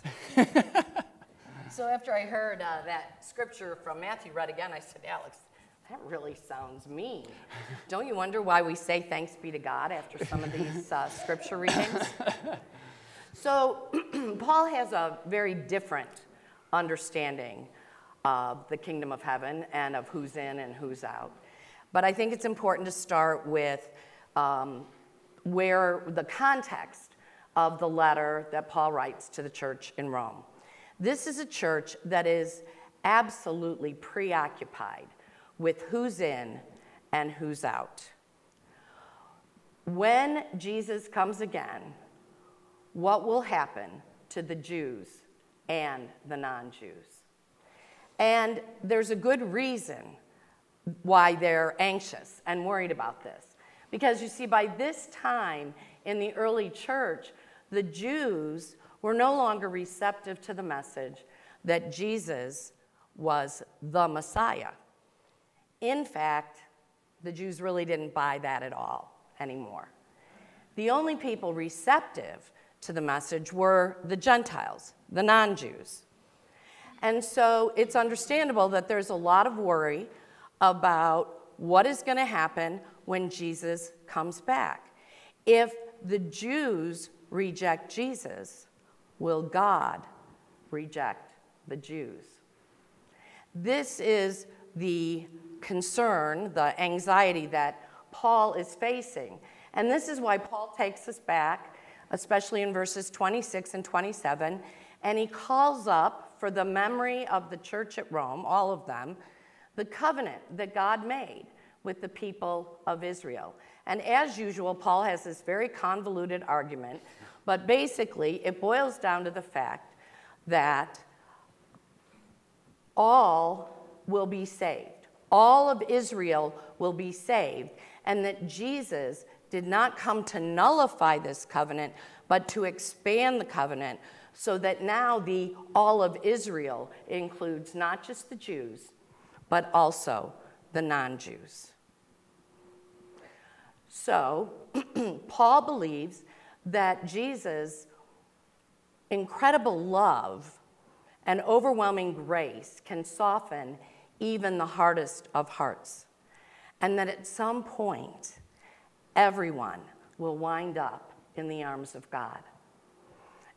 so 1.70 1.86
after 1.86 2.12
I 2.14 2.20
heard 2.20 2.62
uh, 2.62 2.82
that 2.86 3.24
scripture 3.24 3.76
from 3.82 4.00
Matthew 4.00 4.32
read 4.32 4.50
again, 4.50 4.70
I 4.72 4.78
said, 4.78 5.02
Alex, 5.06 5.38
that 5.90 6.00
really 6.04 6.34
sounds 6.34 6.86
mean. 6.86 7.26
Don't 7.88 8.06
you 8.06 8.14
wonder 8.14 8.40
why 8.40 8.62
we 8.62 8.74
say 8.74 9.02
thanks 9.02 9.36
be 9.36 9.50
to 9.50 9.58
God 9.58 9.92
after 9.92 10.24
some 10.24 10.42
of 10.42 10.52
these 10.52 10.90
uh, 10.92 11.08
scripture 11.08 11.58
readings? 11.58 12.08
So, 13.34 13.88
Paul 14.38 14.66
has 14.66 14.92
a 14.92 15.18
very 15.26 15.54
different 15.54 16.08
understanding 16.72 17.66
of 18.24 18.66
the 18.68 18.76
kingdom 18.76 19.12
of 19.12 19.20
heaven 19.20 19.66
and 19.72 19.96
of 19.96 20.08
who's 20.08 20.36
in 20.36 20.60
and 20.60 20.72
who's 20.72 21.04
out. 21.04 21.32
But 21.94 22.02
I 22.02 22.12
think 22.12 22.32
it's 22.32 22.44
important 22.44 22.86
to 22.86 22.92
start 22.92 23.46
with 23.46 23.88
um, 24.34 24.84
where 25.44 26.02
the 26.08 26.24
context 26.24 27.14
of 27.54 27.78
the 27.78 27.88
letter 27.88 28.48
that 28.50 28.68
Paul 28.68 28.92
writes 28.92 29.28
to 29.28 29.42
the 29.42 29.48
church 29.48 29.94
in 29.96 30.08
Rome. 30.08 30.42
This 30.98 31.28
is 31.28 31.38
a 31.38 31.46
church 31.46 31.96
that 32.04 32.26
is 32.26 32.64
absolutely 33.04 33.94
preoccupied 33.94 35.06
with 35.58 35.82
who's 35.82 36.20
in 36.20 36.58
and 37.12 37.30
who's 37.30 37.64
out. 37.64 38.02
When 39.84 40.46
Jesus 40.58 41.06
comes 41.06 41.42
again, 41.42 41.94
what 42.92 43.24
will 43.24 43.42
happen 43.42 44.02
to 44.30 44.42
the 44.42 44.56
Jews 44.56 45.06
and 45.68 46.08
the 46.26 46.36
non 46.36 46.72
Jews? 46.72 47.22
And 48.18 48.60
there's 48.82 49.10
a 49.10 49.16
good 49.16 49.42
reason 49.52 50.16
why 51.02 51.34
they're 51.34 51.74
anxious 51.78 52.42
and 52.46 52.64
worried 52.64 52.90
about 52.90 53.22
this. 53.22 53.44
Because 53.90 54.20
you 54.20 54.28
see, 54.28 54.46
by 54.46 54.66
this 54.66 55.08
time 55.12 55.74
in 56.04 56.18
the 56.18 56.32
early 56.34 56.68
church, 56.68 57.32
the 57.70 57.82
Jews 57.82 58.76
were 59.02 59.14
no 59.14 59.34
longer 59.34 59.68
receptive 59.68 60.40
to 60.42 60.54
the 60.54 60.62
message 60.62 61.24
that 61.64 61.92
Jesus 61.92 62.72
was 63.16 63.62
the 63.82 64.08
Messiah. 64.08 64.70
In 65.80 66.04
fact, 66.04 66.60
the 67.22 67.32
Jews 67.32 67.60
really 67.60 67.84
didn't 67.84 68.14
buy 68.14 68.38
that 68.38 68.62
at 68.62 68.72
all 68.72 69.18
anymore. 69.40 69.88
The 70.76 70.90
only 70.90 71.16
people 71.16 71.54
receptive 71.54 72.50
to 72.82 72.92
the 72.92 73.00
message 73.00 73.52
were 73.52 73.96
the 74.04 74.16
Gentiles, 74.16 74.94
the 75.10 75.22
non 75.22 75.56
Jews. 75.56 76.02
And 77.02 77.22
so 77.22 77.72
it's 77.76 77.96
understandable 77.96 78.68
that 78.70 78.88
there's 78.88 79.10
a 79.10 79.14
lot 79.14 79.46
of 79.46 79.56
worry 79.56 80.06
about 80.60 81.50
what 81.56 81.86
is 81.86 82.02
going 82.02 82.16
to 82.16 82.24
happen 82.24 82.80
when 83.04 83.30
Jesus 83.30 83.92
comes 84.06 84.40
back. 84.40 84.90
If 85.46 85.72
the 86.04 86.18
Jews 86.18 87.10
reject 87.30 87.94
Jesus, 87.94 88.66
will 89.18 89.42
God 89.42 90.02
reject 90.70 91.32
the 91.68 91.76
Jews? 91.76 92.24
This 93.54 94.00
is 94.00 94.46
the 94.76 95.26
concern, 95.60 96.52
the 96.54 96.78
anxiety 96.80 97.46
that 97.46 97.88
Paul 98.10 98.54
is 98.54 98.74
facing. 98.74 99.38
And 99.74 99.90
this 99.90 100.08
is 100.08 100.20
why 100.20 100.38
Paul 100.38 100.74
takes 100.76 101.08
us 101.08 101.18
back, 101.18 101.76
especially 102.10 102.62
in 102.62 102.72
verses 102.72 103.10
26 103.10 103.74
and 103.74 103.84
27, 103.84 104.60
and 105.02 105.18
he 105.18 105.26
calls 105.26 105.86
up 105.86 106.36
for 106.38 106.50
the 106.50 106.64
memory 106.64 107.26
of 107.28 107.50
the 107.50 107.56
church 107.58 107.98
at 107.98 108.10
Rome, 108.10 108.44
all 108.44 108.72
of 108.72 108.86
them, 108.86 109.16
the 109.76 109.84
covenant 109.84 110.42
that 110.56 110.74
God 110.74 111.06
made 111.06 111.46
with 111.82 112.00
the 112.00 112.08
people 112.08 112.78
of 112.86 113.04
Israel. 113.04 113.54
And 113.86 114.00
as 114.02 114.38
usual, 114.38 114.74
Paul 114.74 115.02
has 115.02 115.24
this 115.24 115.42
very 115.42 115.68
convoluted 115.68 116.42
argument, 116.48 117.00
but 117.44 117.66
basically 117.66 118.44
it 118.44 118.60
boils 118.60 118.98
down 118.98 119.24
to 119.24 119.30
the 119.30 119.42
fact 119.42 119.94
that 120.46 120.98
all 122.96 123.86
will 124.06 124.26
be 124.26 124.44
saved. 124.44 124.90
All 125.30 125.68
of 125.68 125.82
Israel 125.88 126.54
will 126.78 126.92
be 126.92 127.12
saved, 127.12 127.70
and 128.04 128.24
that 128.24 128.46
Jesus 128.46 129.24
did 129.50 129.66
not 129.66 129.96
come 129.96 130.24
to 130.24 130.40
nullify 130.40 131.18
this 131.18 131.44
covenant, 131.44 131.92
but 132.28 132.48
to 132.48 132.64
expand 132.64 133.40
the 133.40 133.44
covenant 133.44 133.98
so 134.32 134.58
that 134.58 134.82
now 134.82 135.18
the 135.18 135.54
all 135.74 136.02
of 136.02 136.16
Israel 136.22 136.90
includes 137.08 137.74
not 137.74 138.04
just 138.04 138.28
the 138.28 138.36
Jews, 138.36 138.90
but 139.54 139.70
also 139.72 140.32
the 140.72 140.82
non 140.82 141.16
Jews. 141.16 141.74
So, 143.88 144.52
Paul 145.28 145.62
believes 145.62 146.24
that 146.66 147.06
Jesus' 147.06 147.86
incredible 149.10 149.78
love 149.78 150.58
and 151.24 151.40
overwhelming 151.42 152.14
grace 152.14 152.82
can 152.84 153.04
soften 153.04 153.78
even 154.18 154.58
the 154.58 154.66
hardest 154.66 155.28
of 155.34 155.48
hearts, 155.48 156.06
and 156.80 156.98
that 156.98 157.06
at 157.06 157.24
some 157.24 157.62
point, 157.62 158.40
everyone 159.14 159.82
will 160.18 160.36
wind 160.36 160.78
up 160.78 161.12
in 161.36 161.46
the 161.46 161.62
arms 161.62 161.94
of 161.94 162.10
God. 162.10 162.40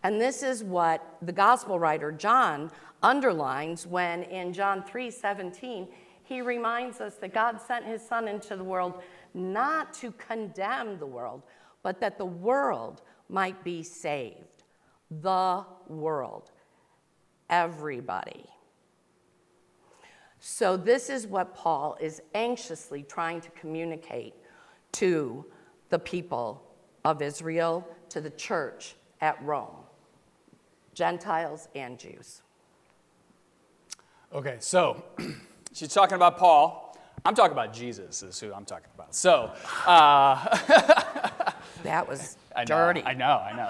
And 0.07 0.21
this 0.21 0.41
is 0.41 0.63
what 0.63 1.17
the 1.21 1.33
gospel 1.33 1.79
writer 1.79 2.13
John 2.13 2.71
underlines 3.03 3.85
when 3.85 4.23
in 4.23 4.53
John 4.53 4.81
3 4.81 5.11
17, 5.11 5.85
he 6.23 6.39
reminds 6.39 7.01
us 7.01 7.15
that 7.15 7.33
God 7.33 7.59
sent 7.59 7.83
his 7.83 8.01
son 8.01 8.29
into 8.29 8.55
the 8.55 8.63
world 8.63 9.01
not 9.33 9.93
to 9.95 10.13
condemn 10.13 10.97
the 10.97 11.05
world, 11.05 11.43
but 11.83 11.99
that 11.99 12.17
the 12.17 12.25
world 12.25 13.01
might 13.27 13.61
be 13.65 13.83
saved. 13.83 14.63
The 15.11 15.65
world. 15.89 16.51
Everybody. 17.49 18.45
So, 20.39 20.77
this 20.77 21.09
is 21.09 21.27
what 21.27 21.53
Paul 21.53 21.97
is 21.99 22.21
anxiously 22.33 23.03
trying 23.03 23.41
to 23.41 23.49
communicate 23.49 24.35
to 24.93 25.43
the 25.89 25.99
people 25.99 26.63
of 27.03 27.21
Israel, 27.21 27.85
to 28.07 28.21
the 28.21 28.29
church 28.29 28.95
at 29.19 29.43
Rome, 29.43 29.83
Gentiles 30.97 31.67
and 31.75 31.99
Jews. 31.99 32.41
Okay, 34.33 34.55
so 34.59 35.03
she's 35.71 35.93
talking 35.93 36.15
about 36.15 36.39
Paul. 36.39 36.97
I'm 37.23 37.35
talking 37.35 37.51
about 37.51 37.71
Jesus, 37.71 38.23
is 38.23 38.39
who 38.39 38.51
I'm 38.51 38.65
talking 38.65 38.89
about. 38.95 39.13
So, 39.13 39.51
uh, 39.85 40.57
that 41.83 42.07
was 42.07 42.35
I 42.55 42.61
know, 42.61 42.65
dirty. 42.65 43.03
I 43.03 43.13
know, 43.13 43.37
I 43.37 43.55
know. 43.55 43.67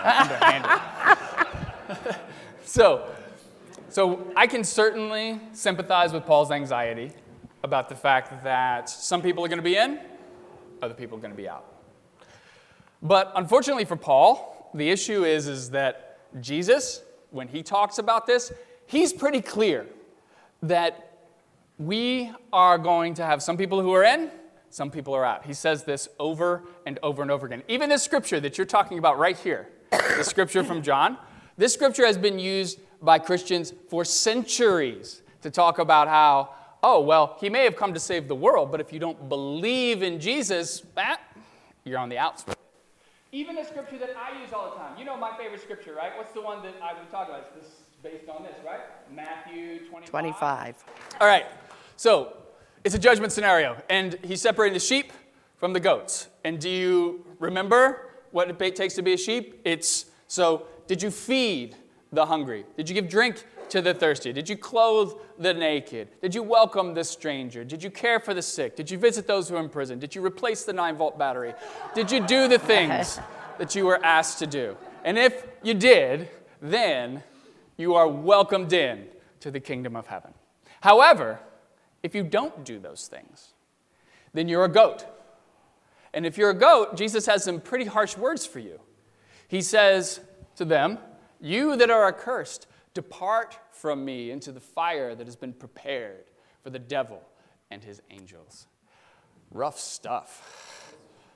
Underhanded. 1.90 2.16
so, 2.64 3.10
so 3.90 4.32
I 4.38 4.48
can 4.48 4.64
certainly 4.64 5.42
sympathize 5.52 6.14
with 6.14 6.26
Paul's 6.26 6.52
anxiety 6.52 7.12
about 7.62 7.90
the 7.90 7.96
fact 7.96 8.42
that 8.46 8.90
some 8.90 9.22
people 9.22 9.44
are 9.44 9.50
going 9.50 9.60
to 9.60 9.64
be 9.64 9.76
in, 9.76 10.00
other 10.82 10.94
people 10.94 11.18
are 11.18 11.22
going 11.22 11.34
to 11.34 11.38
be 11.38 11.50
out. 11.50 11.66
But 13.02 13.34
unfortunately 13.36 13.84
for 13.84 13.98
Paul, 13.98 14.72
the 14.74 14.90
issue 14.90 15.26
is, 15.26 15.50
is 15.50 15.72
that 15.72 16.20
Jesus, 16.42 17.02
when 17.32 17.48
he 17.48 17.64
talks 17.64 17.98
about 17.98 18.26
this, 18.26 18.52
he's 18.86 19.14
pretty 19.14 19.42
clear 19.42 19.86
that 20.62 21.04
we 21.78 22.32
are 22.52 22.78
going 22.78 23.14
to 23.16 23.26
have 23.26 23.44
some 23.44 23.58
people 23.58 23.82
who 23.82 23.94
are 23.94 24.04
in, 24.04 24.32
some 24.70 24.90
people 24.92 25.14
are 25.14 25.26
out. 25.26 25.46
He 25.46 25.54
says 25.54 25.84
this 25.84 26.10
over 26.20 26.64
and 26.86 27.00
over 27.04 27.22
and 27.22 27.32
over 27.32 27.46
again. 27.46 27.64
Even 27.68 27.90
this 27.90 28.04
scripture 28.04 28.40
that 28.40 28.58
you're 28.58 28.66
talking 28.66 28.98
about 28.98 29.18
right 29.18 29.38
here, 29.38 29.70
the 29.92 30.24
scripture 30.24 30.64
from 30.64 30.82
John, 30.82 31.18
this 31.58 31.74
scripture 31.74 32.06
has 32.06 32.18
been 32.18 32.40
used 32.40 32.80
by 33.02 33.20
Christians 33.20 33.74
for 33.90 34.04
centuries 34.04 35.22
to 35.42 35.52
talk 35.52 35.80
about 35.80 36.08
how, 36.08 36.54
oh, 36.84 37.02
well, 37.02 37.38
he 37.40 37.50
may 37.50 37.64
have 37.64 37.76
come 37.76 37.94
to 37.94 38.00
save 38.00 38.28
the 38.28 38.36
world, 38.36 38.72
but 38.72 38.82
if 38.82 38.92
you 38.92 39.00
don't 39.00 39.30
believe 39.30 40.04
in 40.04 40.20
Jesus, 40.20 40.84
eh, 40.98 41.16
you're 41.84 42.00
on 42.00 42.10
the 42.10 42.18
outs. 42.18 42.44
Even 43.32 43.56
the 43.56 43.64
scripture 43.64 43.98
that 43.98 44.12
I 44.16 44.42
use 44.42 44.54
all 44.54 44.72
the 44.72 44.76
time. 44.78 44.98
You 44.98 45.04
know 45.04 45.18
my 45.18 45.36
favorite 45.38 45.62
scripture, 45.62 45.94
right? 45.94 46.16
What's 46.16 46.32
the 46.32 46.42
one 46.42 46.64
that 46.64 46.76
I 46.82 46.98
would 46.98 47.10
talk 47.12 47.28
about? 47.28 47.48
It's 47.56 47.68
this 47.68 47.76
based 48.02 48.30
on 48.30 48.44
this, 48.44 48.56
right? 48.66 48.80
Matthew 49.14 49.80
25. 49.90 50.10
25. 50.10 50.86
All 51.20 51.28
right. 51.28 51.46
So 51.98 52.38
it's 52.84 52.96
a 52.96 53.00
judgment 53.00 53.34
scenario, 53.34 53.76
and 53.90 54.18
he's 54.24 54.42
separating 54.42 54.74
the 54.74 54.80
sheep 54.80 55.12
from 55.58 55.74
the 55.74 55.80
goats. 55.80 56.28
And 56.46 56.60
do 56.60 56.70
you 56.70 57.26
remember 57.40 58.12
what 58.32 58.50
it 58.50 58.76
takes 58.76 58.94
to 58.96 59.02
be 59.02 59.14
a 59.14 59.18
sheep? 59.18 59.60
It's 59.66 60.06
so, 60.28 60.68
did 60.88 61.02
you 61.02 61.12
feed 61.12 61.76
the 62.14 62.26
hungry? 62.26 62.66
Did 62.78 62.88
you 62.88 62.96
give 62.96 63.10
drink 63.10 63.46
to 63.70 63.82
the 63.82 63.94
thirsty? 63.94 64.34
Did 64.34 64.50
you 64.50 64.58
clothe 64.58 65.14
the 65.38 65.54
naked? 65.54 66.10
Did 66.22 66.34
you 66.34 66.44
welcome 66.44 66.94
the 66.94 67.04
stranger? 67.04 67.64
Did 67.64 67.84
you 67.84 67.90
care 67.90 68.20
for 68.20 68.34
the 68.34 68.42
sick? 68.42 68.76
Did 68.76 68.90
you 68.90 68.98
visit 68.98 69.28
those 69.28 69.50
who 69.50 69.56
are 69.56 69.64
in 69.64 69.70
prison? 69.70 70.00
Did 70.00 70.16
you 70.16 70.26
replace 70.26 70.64
the 70.64 70.74
9 70.74 70.96
volt 70.96 71.18
battery? 71.18 71.54
Did 71.94 72.12
you 72.12 72.26
do 72.26 72.48
the 72.48 72.60
things 72.60 73.20
that 73.58 73.76
you 73.76 73.86
were 73.86 74.04
asked 74.04 74.40
to 74.40 74.48
do? 74.48 74.78
And 75.04 75.18
if 75.18 75.46
you 75.64 75.74
did, 75.74 76.30
then 76.62 77.24
you 77.78 77.96
are 77.96 78.08
welcomed 78.08 78.74
in 78.74 79.06
to 79.40 79.52
the 79.52 79.60
kingdom 79.60 79.96
of 79.96 80.08
heaven. 80.08 80.34
However, 80.82 81.40
if 82.04 82.16
you 82.16 82.24
don't 82.24 82.64
do 82.64 82.80
those 82.80 83.08
things, 83.08 83.54
then 84.34 84.48
you're 84.48 84.66
a 84.66 84.70
goat. 84.70 85.06
And 86.14 86.26
if 86.26 86.38
you're 86.38 86.50
a 86.50 86.56
goat, 86.56 86.96
Jesus 86.96 87.26
has 87.26 87.44
some 87.44 87.62
pretty 87.62 87.86
harsh 87.86 88.18
words 88.18 88.46
for 88.46 88.60
you. 88.60 88.80
He 89.48 89.62
says 89.62 90.20
to 90.56 90.66
them, 90.66 90.98
You 91.40 91.76
that 91.76 91.90
are 91.90 92.08
accursed, 92.08 92.68
depart 92.98 93.60
from 93.70 94.04
me 94.04 94.32
into 94.32 94.52
the 94.52 94.60
fire 94.60 95.14
that 95.14 95.28
has 95.28 95.36
been 95.36 95.54
prepared 95.54 96.32
for 96.64 96.72
the 96.72 96.80
devil 96.80 97.22
and 97.70 97.84
his 97.84 98.02
angels. 98.10 98.66
Rough 99.52 99.78
stuff. 99.78 100.96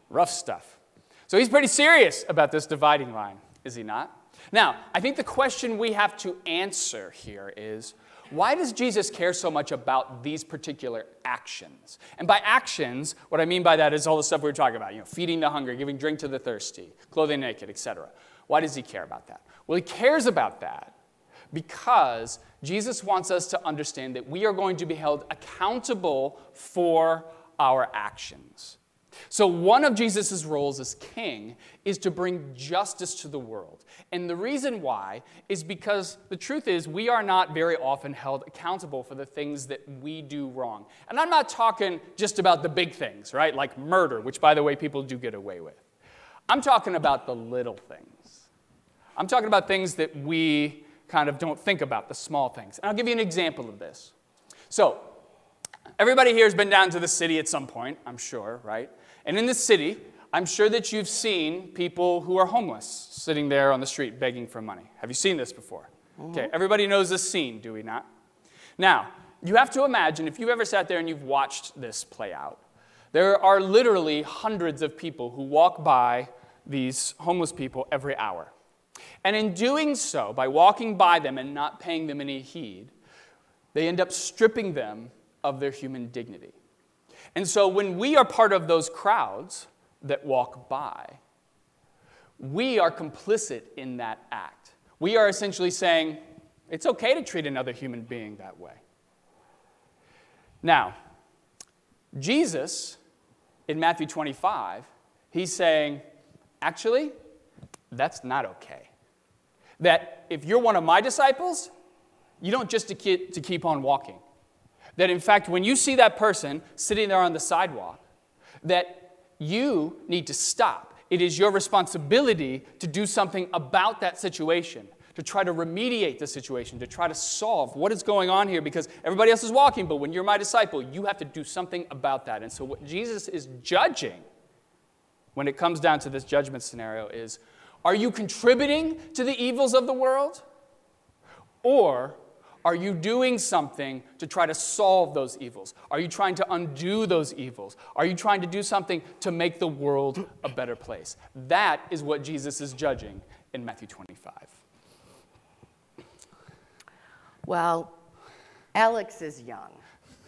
Rough 0.09 0.31
stuff. 0.31 0.79
So 1.27 1.37
he's 1.37 1.49
pretty 1.49 1.67
serious 1.67 2.25
about 2.27 2.51
this 2.51 2.65
dividing 2.65 3.13
line, 3.13 3.37
is 3.63 3.75
he 3.75 3.83
not? 3.83 4.11
Now, 4.51 4.75
I 4.95 5.01
think 5.01 5.17
the 5.17 5.23
question 5.23 5.77
we 5.77 5.93
have 5.93 6.17
to 6.17 6.35
answer 6.47 7.11
here 7.11 7.53
is 7.55 7.93
why 8.31 8.55
does 8.55 8.73
Jesus 8.73 9.11
care 9.11 9.31
so 9.31 9.51
much 9.51 9.71
about 9.71 10.23
these 10.23 10.43
particular 10.43 11.05
actions? 11.23 11.99
And 12.17 12.27
by 12.27 12.39
actions, 12.43 13.13
what 13.29 13.39
I 13.39 13.45
mean 13.45 13.61
by 13.61 13.75
that 13.75 13.93
is 13.93 14.07
all 14.07 14.17
the 14.17 14.23
stuff 14.23 14.41
we 14.41 14.49
were 14.49 14.53
talking 14.53 14.77
about, 14.77 14.93
you 14.93 14.99
know, 15.01 15.05
feeding 15.05 15.39
the 15.39 15.49
hungry, 15.51 15.77
giving 15.77 15.97
drink 15.97 16.17
to 16.19 16.27
the 16.27 16.39
thirsty, 16.39 16.91
clothing 17.11 17.39
the 17.39 17.45
naked, 17.45 17.69
etc. 17.69 18.09
Why 18.47 18.61
does 18.61 18.73
he 18.73 18.81
care 18.81 19.03
about 19.03 19.27
that? 19.27 19.41
Well, 19.67 19.75
he 19.75 19.83
cares 19.83 20.25
about 20.25 20.61
that 20.61 20.95
because 21.53 22.39
Jesus 22.63 23.03
wants 23.03 23.31
us 23.31 23.47
to 23.47 23.65
understand 23.65 24.15
that 24.15 24.27
we 24.27 24.45
are 24.45 24.53
going 24.53 24.77
to 24.77 24.85
be 24.85 24.95
held 24.95 25.25
accountable 25.29 26.39
for 26.53 27.25
our 27.59 27.89
actions. 27.93 28.77
So, 29.29 29.45
one 29.45 29.83
of 29.83 29.93
Jesus' 29.93 30.45
roles 30.45 30.79
as 30.79 30.95
king 30.95 31.55
is 31.85 31.97
to 31.99 32.11
bring 32.11 32.53
justice 32.55 33.15
to 33.21 33.27
the 33.27 33.39
world. 33.39 33.83
And 34.11 34.29
the 34.29 34.35
reason 34.35 34.81
why 34.81 35.21
is 35.49 35.63
because 35.63 36.17
the 36.29 36.37
truth 36.37 36.67
is, 36.67 36.87
we 36.87 37.09
are 37.09 37.21
not 37.21 37.53
very 37.53 37.75
often 37.75 38.13
held 38.13 38.43
accountable 38.47 39.03
for 39.03 39.15
the 39.15 39.25
things 39.25 39.67
that 39.67 39.81
we 40.01 40.21
do 40.21 40.47
wrong. 40.49 40.85
And 41.09 41.19
I'm 41.19 41.29
not 41.29 41.49
talking 41.49 41.99
just 42.15 42.39
about 42.39 42.63
the 42.63 42.69
big 42.69 42.93
things, 42.93 43.33
right? 43.33 43.53
Like 43.53 43.77
murder, 43.77 44.21
which, 44.21 44.39
by 44.39 44.53
the 44.53 44.63
way, 44.63 44.75
people 44.75 45.03
do 45.03 45.17
get 45.17 45.33
away 45.33 45.59
with. 45.59 45.81
I'm 46.47 46.61
talking 46.61 46.95
about 46.95 47.25
the 47.25 47.35
little 47.35 47.77
things. 47.77 48.47
I'm 49.17 49.27
talking 49.27 49.47
about 49.47 49.67
things 49.67 49.95
that 49.95 50.15
we 50.15 50.85
kind 51.11 51.27
of 51.27 51.37
don't 51.37 51.59
think 51.59 51.81
about, 51.81 52.07
the 52.07 52.15
small 52.15 52.49
things. 52.49 52.79
And 52.79 52.87
I'll 52.87 52.95
give 52.95 53.07
you 53.07 53.13
an 53.13 53.19
example 53.19 53.67
of 53.67 53.77
this. 53.77 54.13
So, 54.69 54.99
everybody 55.99 56.31
here 56.31 56.45
has 56.45 56.55
been 56.55 56.69
down 56.69 56.89
to 56.91 56.99
the 56.99 57.07
city 57.07 57.37
at 57.37 57.49
some 57.49 57.67
point, 57.67 57.97
I'm 58.05 58.17
sure, 58.17 58.61
right? 58.63 58.89
And 59.25 59.37
in 59.37 59.45
the 59.45 59.53
city, 59.53 59.97
I'm 60.33 60.45
sure 60.45 60.69
that 60.69 60.93
you've 60.93 61.09
seen 61.09 61.67
people 61.73 62.21
who 62.21 62.37
are 62.37 62.45
homeless 62.45 62.85
sitting 63.11 63.49
there 63.49 63.73
on 63.73 63.81
the 63.81 63.85
street 63.85 64.19
begging 64.19 64.47
for 64.47 64.61
money. 64.61 64.89
Have 64.97 65.09
you 65.09 65.13
seen 65.13 65.35
this 65.35 65.51
before? 65.51 65.89
Mm-hmm. 66.19 66.31
Okay, 66.31 66.47
everybody 66.53 66.87
knows 66.87 67.09
this 67.09 67.29
scene, 67.29 67.59
do 67.59 67.73
we 67.73 67.83
not? 67.83 68.05
Now, 68.77 69.09
you 69.43 69.55
have 69.55 69.69
to 69.71 69.83
imagine 69.83 70.27
if 70.27 70.39
you've 70.39 70.49
ever 70.49 70.63
sat 70.63 70.87
there 70.87 70.99
and 70.99 71.09
you've 71.09 71.23
watched 71.23 71.79
this 71.79 72.05
play 72.05 72.31
out, 72.31 72.59
there 73.11 73.37
are 73.43 73.59
literally 73.59 74.21
hundreds 74.21 74.81
of 74.81 74.97
people 74.97 75.31
who 75.31 75.43
walk 75.43 75.83
by 75.83 76.29
these 76.65 77.15
homeless 77.19 77.51
people 77.51 77.87
every 77.91 78.15
hour. 78.15 78.53
And 79.23 79.35
in 79.35 79.53
doing 79.53 79.95
so, 79.95 80.33
by 80.33 80.47
walking 80.47 80.97
by 80.97 81.19
them 81.19 81.37
and 81.37 81.53
not 81.53 81.79
paying 81.79 82.07
them 82.07 82.21
any 82.21 82.41
heed, 82.41 82.89
they 83.73 83.87
end 83.87 83.99
up 83.99 84.11
stripping 84.11 84.73
them 84.73 85.11
of 85.43 85.59
their 85.59 85.71
human 85.71 86.07
dignity. 86.07 86.53
And 87.35 87.47
so 87.47 87.67
when 87.67 87.97
we 87.97 88.15
are 88.15 88.25
part 88.25 88.53
of 88.53 88.67
those 88.67 88.89
crowds 88.89 89.67
that 90.01 90.25
walk 90.25 90.67
by, 90.67 91.17
we 92.39 92.79
are 92.79 92.91
complicit 92.91 93.61
in 93.77 93.97
that 93.97 94.25
act. 94.31 94.71
We 94.99 95.15
are 95.15 95.29
essentially 95.29 95.71
saying, 95.71 96.17
it's 96.69 96.85
okay 96.85 97.13
to 97.13 97.21
treat 97.21 97.45
another 97.45 97.71
human 97.71 98.01
being 98.01 98.37
that 98.37 98.59
way. 98.59 98.73
Now, 100.63 100.95
Jesus, 102.19 102.97
in 103.67 103.79
Matthew 103.79 104.07
25, 104.07 104.83
he's 105.29 105.53
saying, 105.53 106.01
actually, 106.61 107.11
that's 107.91 108.23
not 108.23 108.45
okay. 108.45 108.89
That 109.81 110.25
if 110.29 110.45
you're 110.45 110.59
one 110.59 110.75
of 110.75 110.83
my 110.83 111.01
disciples, 111.01 111.69
you 112.41 112.51
don't 112.51 112.69
just 112.69 112.87
to 112.87 112.95
keep, 112.95 113.33
to 113.33 113.41
keep 113.41 113.65
on 113.65 113.81
walking. 113.81 114.17
That 114.97 115.09
in 115.09 115.19
fact, 115.19 115.49
when 115.49 115.63
you 115.63 115.75
see 115.75 115.95
that 115.95 116.17
person 116.17 116.61
sitting 116.75 117.09
there 117.09 117.21
on 117.21 117.33
the 117.33 117.39
sidewalk, 117.39 118.03
that 118.63 119.17
you 119.37 119.97
need 120.07 120.27
to 120.27 120.33
stop. 120.33 120.93
It 121.09 121.21
is 121.21 121.37
your 121.37 121.51
responsibility 121.51 122.63
to 122.79 122.87
do 122.87 123.05
something 123.05 123.49
about 123.53 123.99
that 124.01 124.17
situation, 124.17 124.87
to 125.15 125.23
try 125.23 125.43
to 125.43 125.53
remediate 125.53 126.19
the 126.19 126.27
situation, 126.27 126.79
to 126.79 126.87
try 126.87 127.07
to 127.07 127.13
solve 127.15 127.75
what 127.75 127.91
is 127.91 128.03
going 128.03 128.29
on 128.29 128.47
here 128.47 128.61
because 128.61 128.87
everybody 129.03 129.31
else 129.31 129.43
is 129.43 129.51
walking, 129.51 129.87
but 129.87 129.97
when 129.97 130.13
you're 130.13 130.23
my 130.23 130.37
disciple, 130.37 130.81
you 130.81 131.05
have 131.05 131.17
to 131.17 131.25
do 131.25 131.43
something 131.43 131.85
about 131.91 132.25
that. 132.27 132.43
And 132.43 132.51
so, 132.51 132.63
what 132.63 132.83
Jesus 132.85 133.27
is 133.27 133.49
judging 133.61 134.21
when 135.33 135.47
it 135.47 135.57
comes 135.57 135.79
down 135.79 135.99
to 135.99 136.09
this 136.09 136.23
judgment 136.23 136.63
scenario 136.63 137.07
is 137.07 137.39
are 137.83 137.95
you 137.95 138.11
contributing 138.11 138.97
to 139.13 139.23
the 139.23 139.39
evils 139.41 139.73
of 139.73 139.87
the 139.87 139.93
world? 139.93 140.41
Or 141.63 142.15
are 142.63 142.75
you 142.75 142.93
doing 142.93 143.37
something 143.37 144.03
to 144.19 144.27
try 144.27 144.45
to 144.45 144.53
solve 144.53 145.13
those 145.13 145.37
evils? 145.39 145.73
Are 145.89 145.99
you 145.99 146.07
trying 146.07 146.35
to 146.35 146.53
undo 146.53 147.05
those 147.05 147.33
evils? 147.33 147.75
Are 147.95 148.05
you 148.05 148.13
trying 148.13 148.41
to 148.41 148.47
do 148.47 148.61
something 148.61 149.01
to 149.21 149.31
make 149.31 149.59
the 149.59 149.67
world 149.67 150.27
a 150.43 150.49
better 150.49 150.75
place? 150.75 151.17
That 151.47 151.81
is 151.89 152.03
what 152.03 152.23
Jesus 152.23 152.61
is 152.61 152.73
judging 152.73 153.21
in 153.53 153.65
Matthew 153.65 153.87
25. 153.87 154.33
Well, 157.47 157.91
Alex 158.75 159.21
is 159.21 159.41
young, 159.41 159.71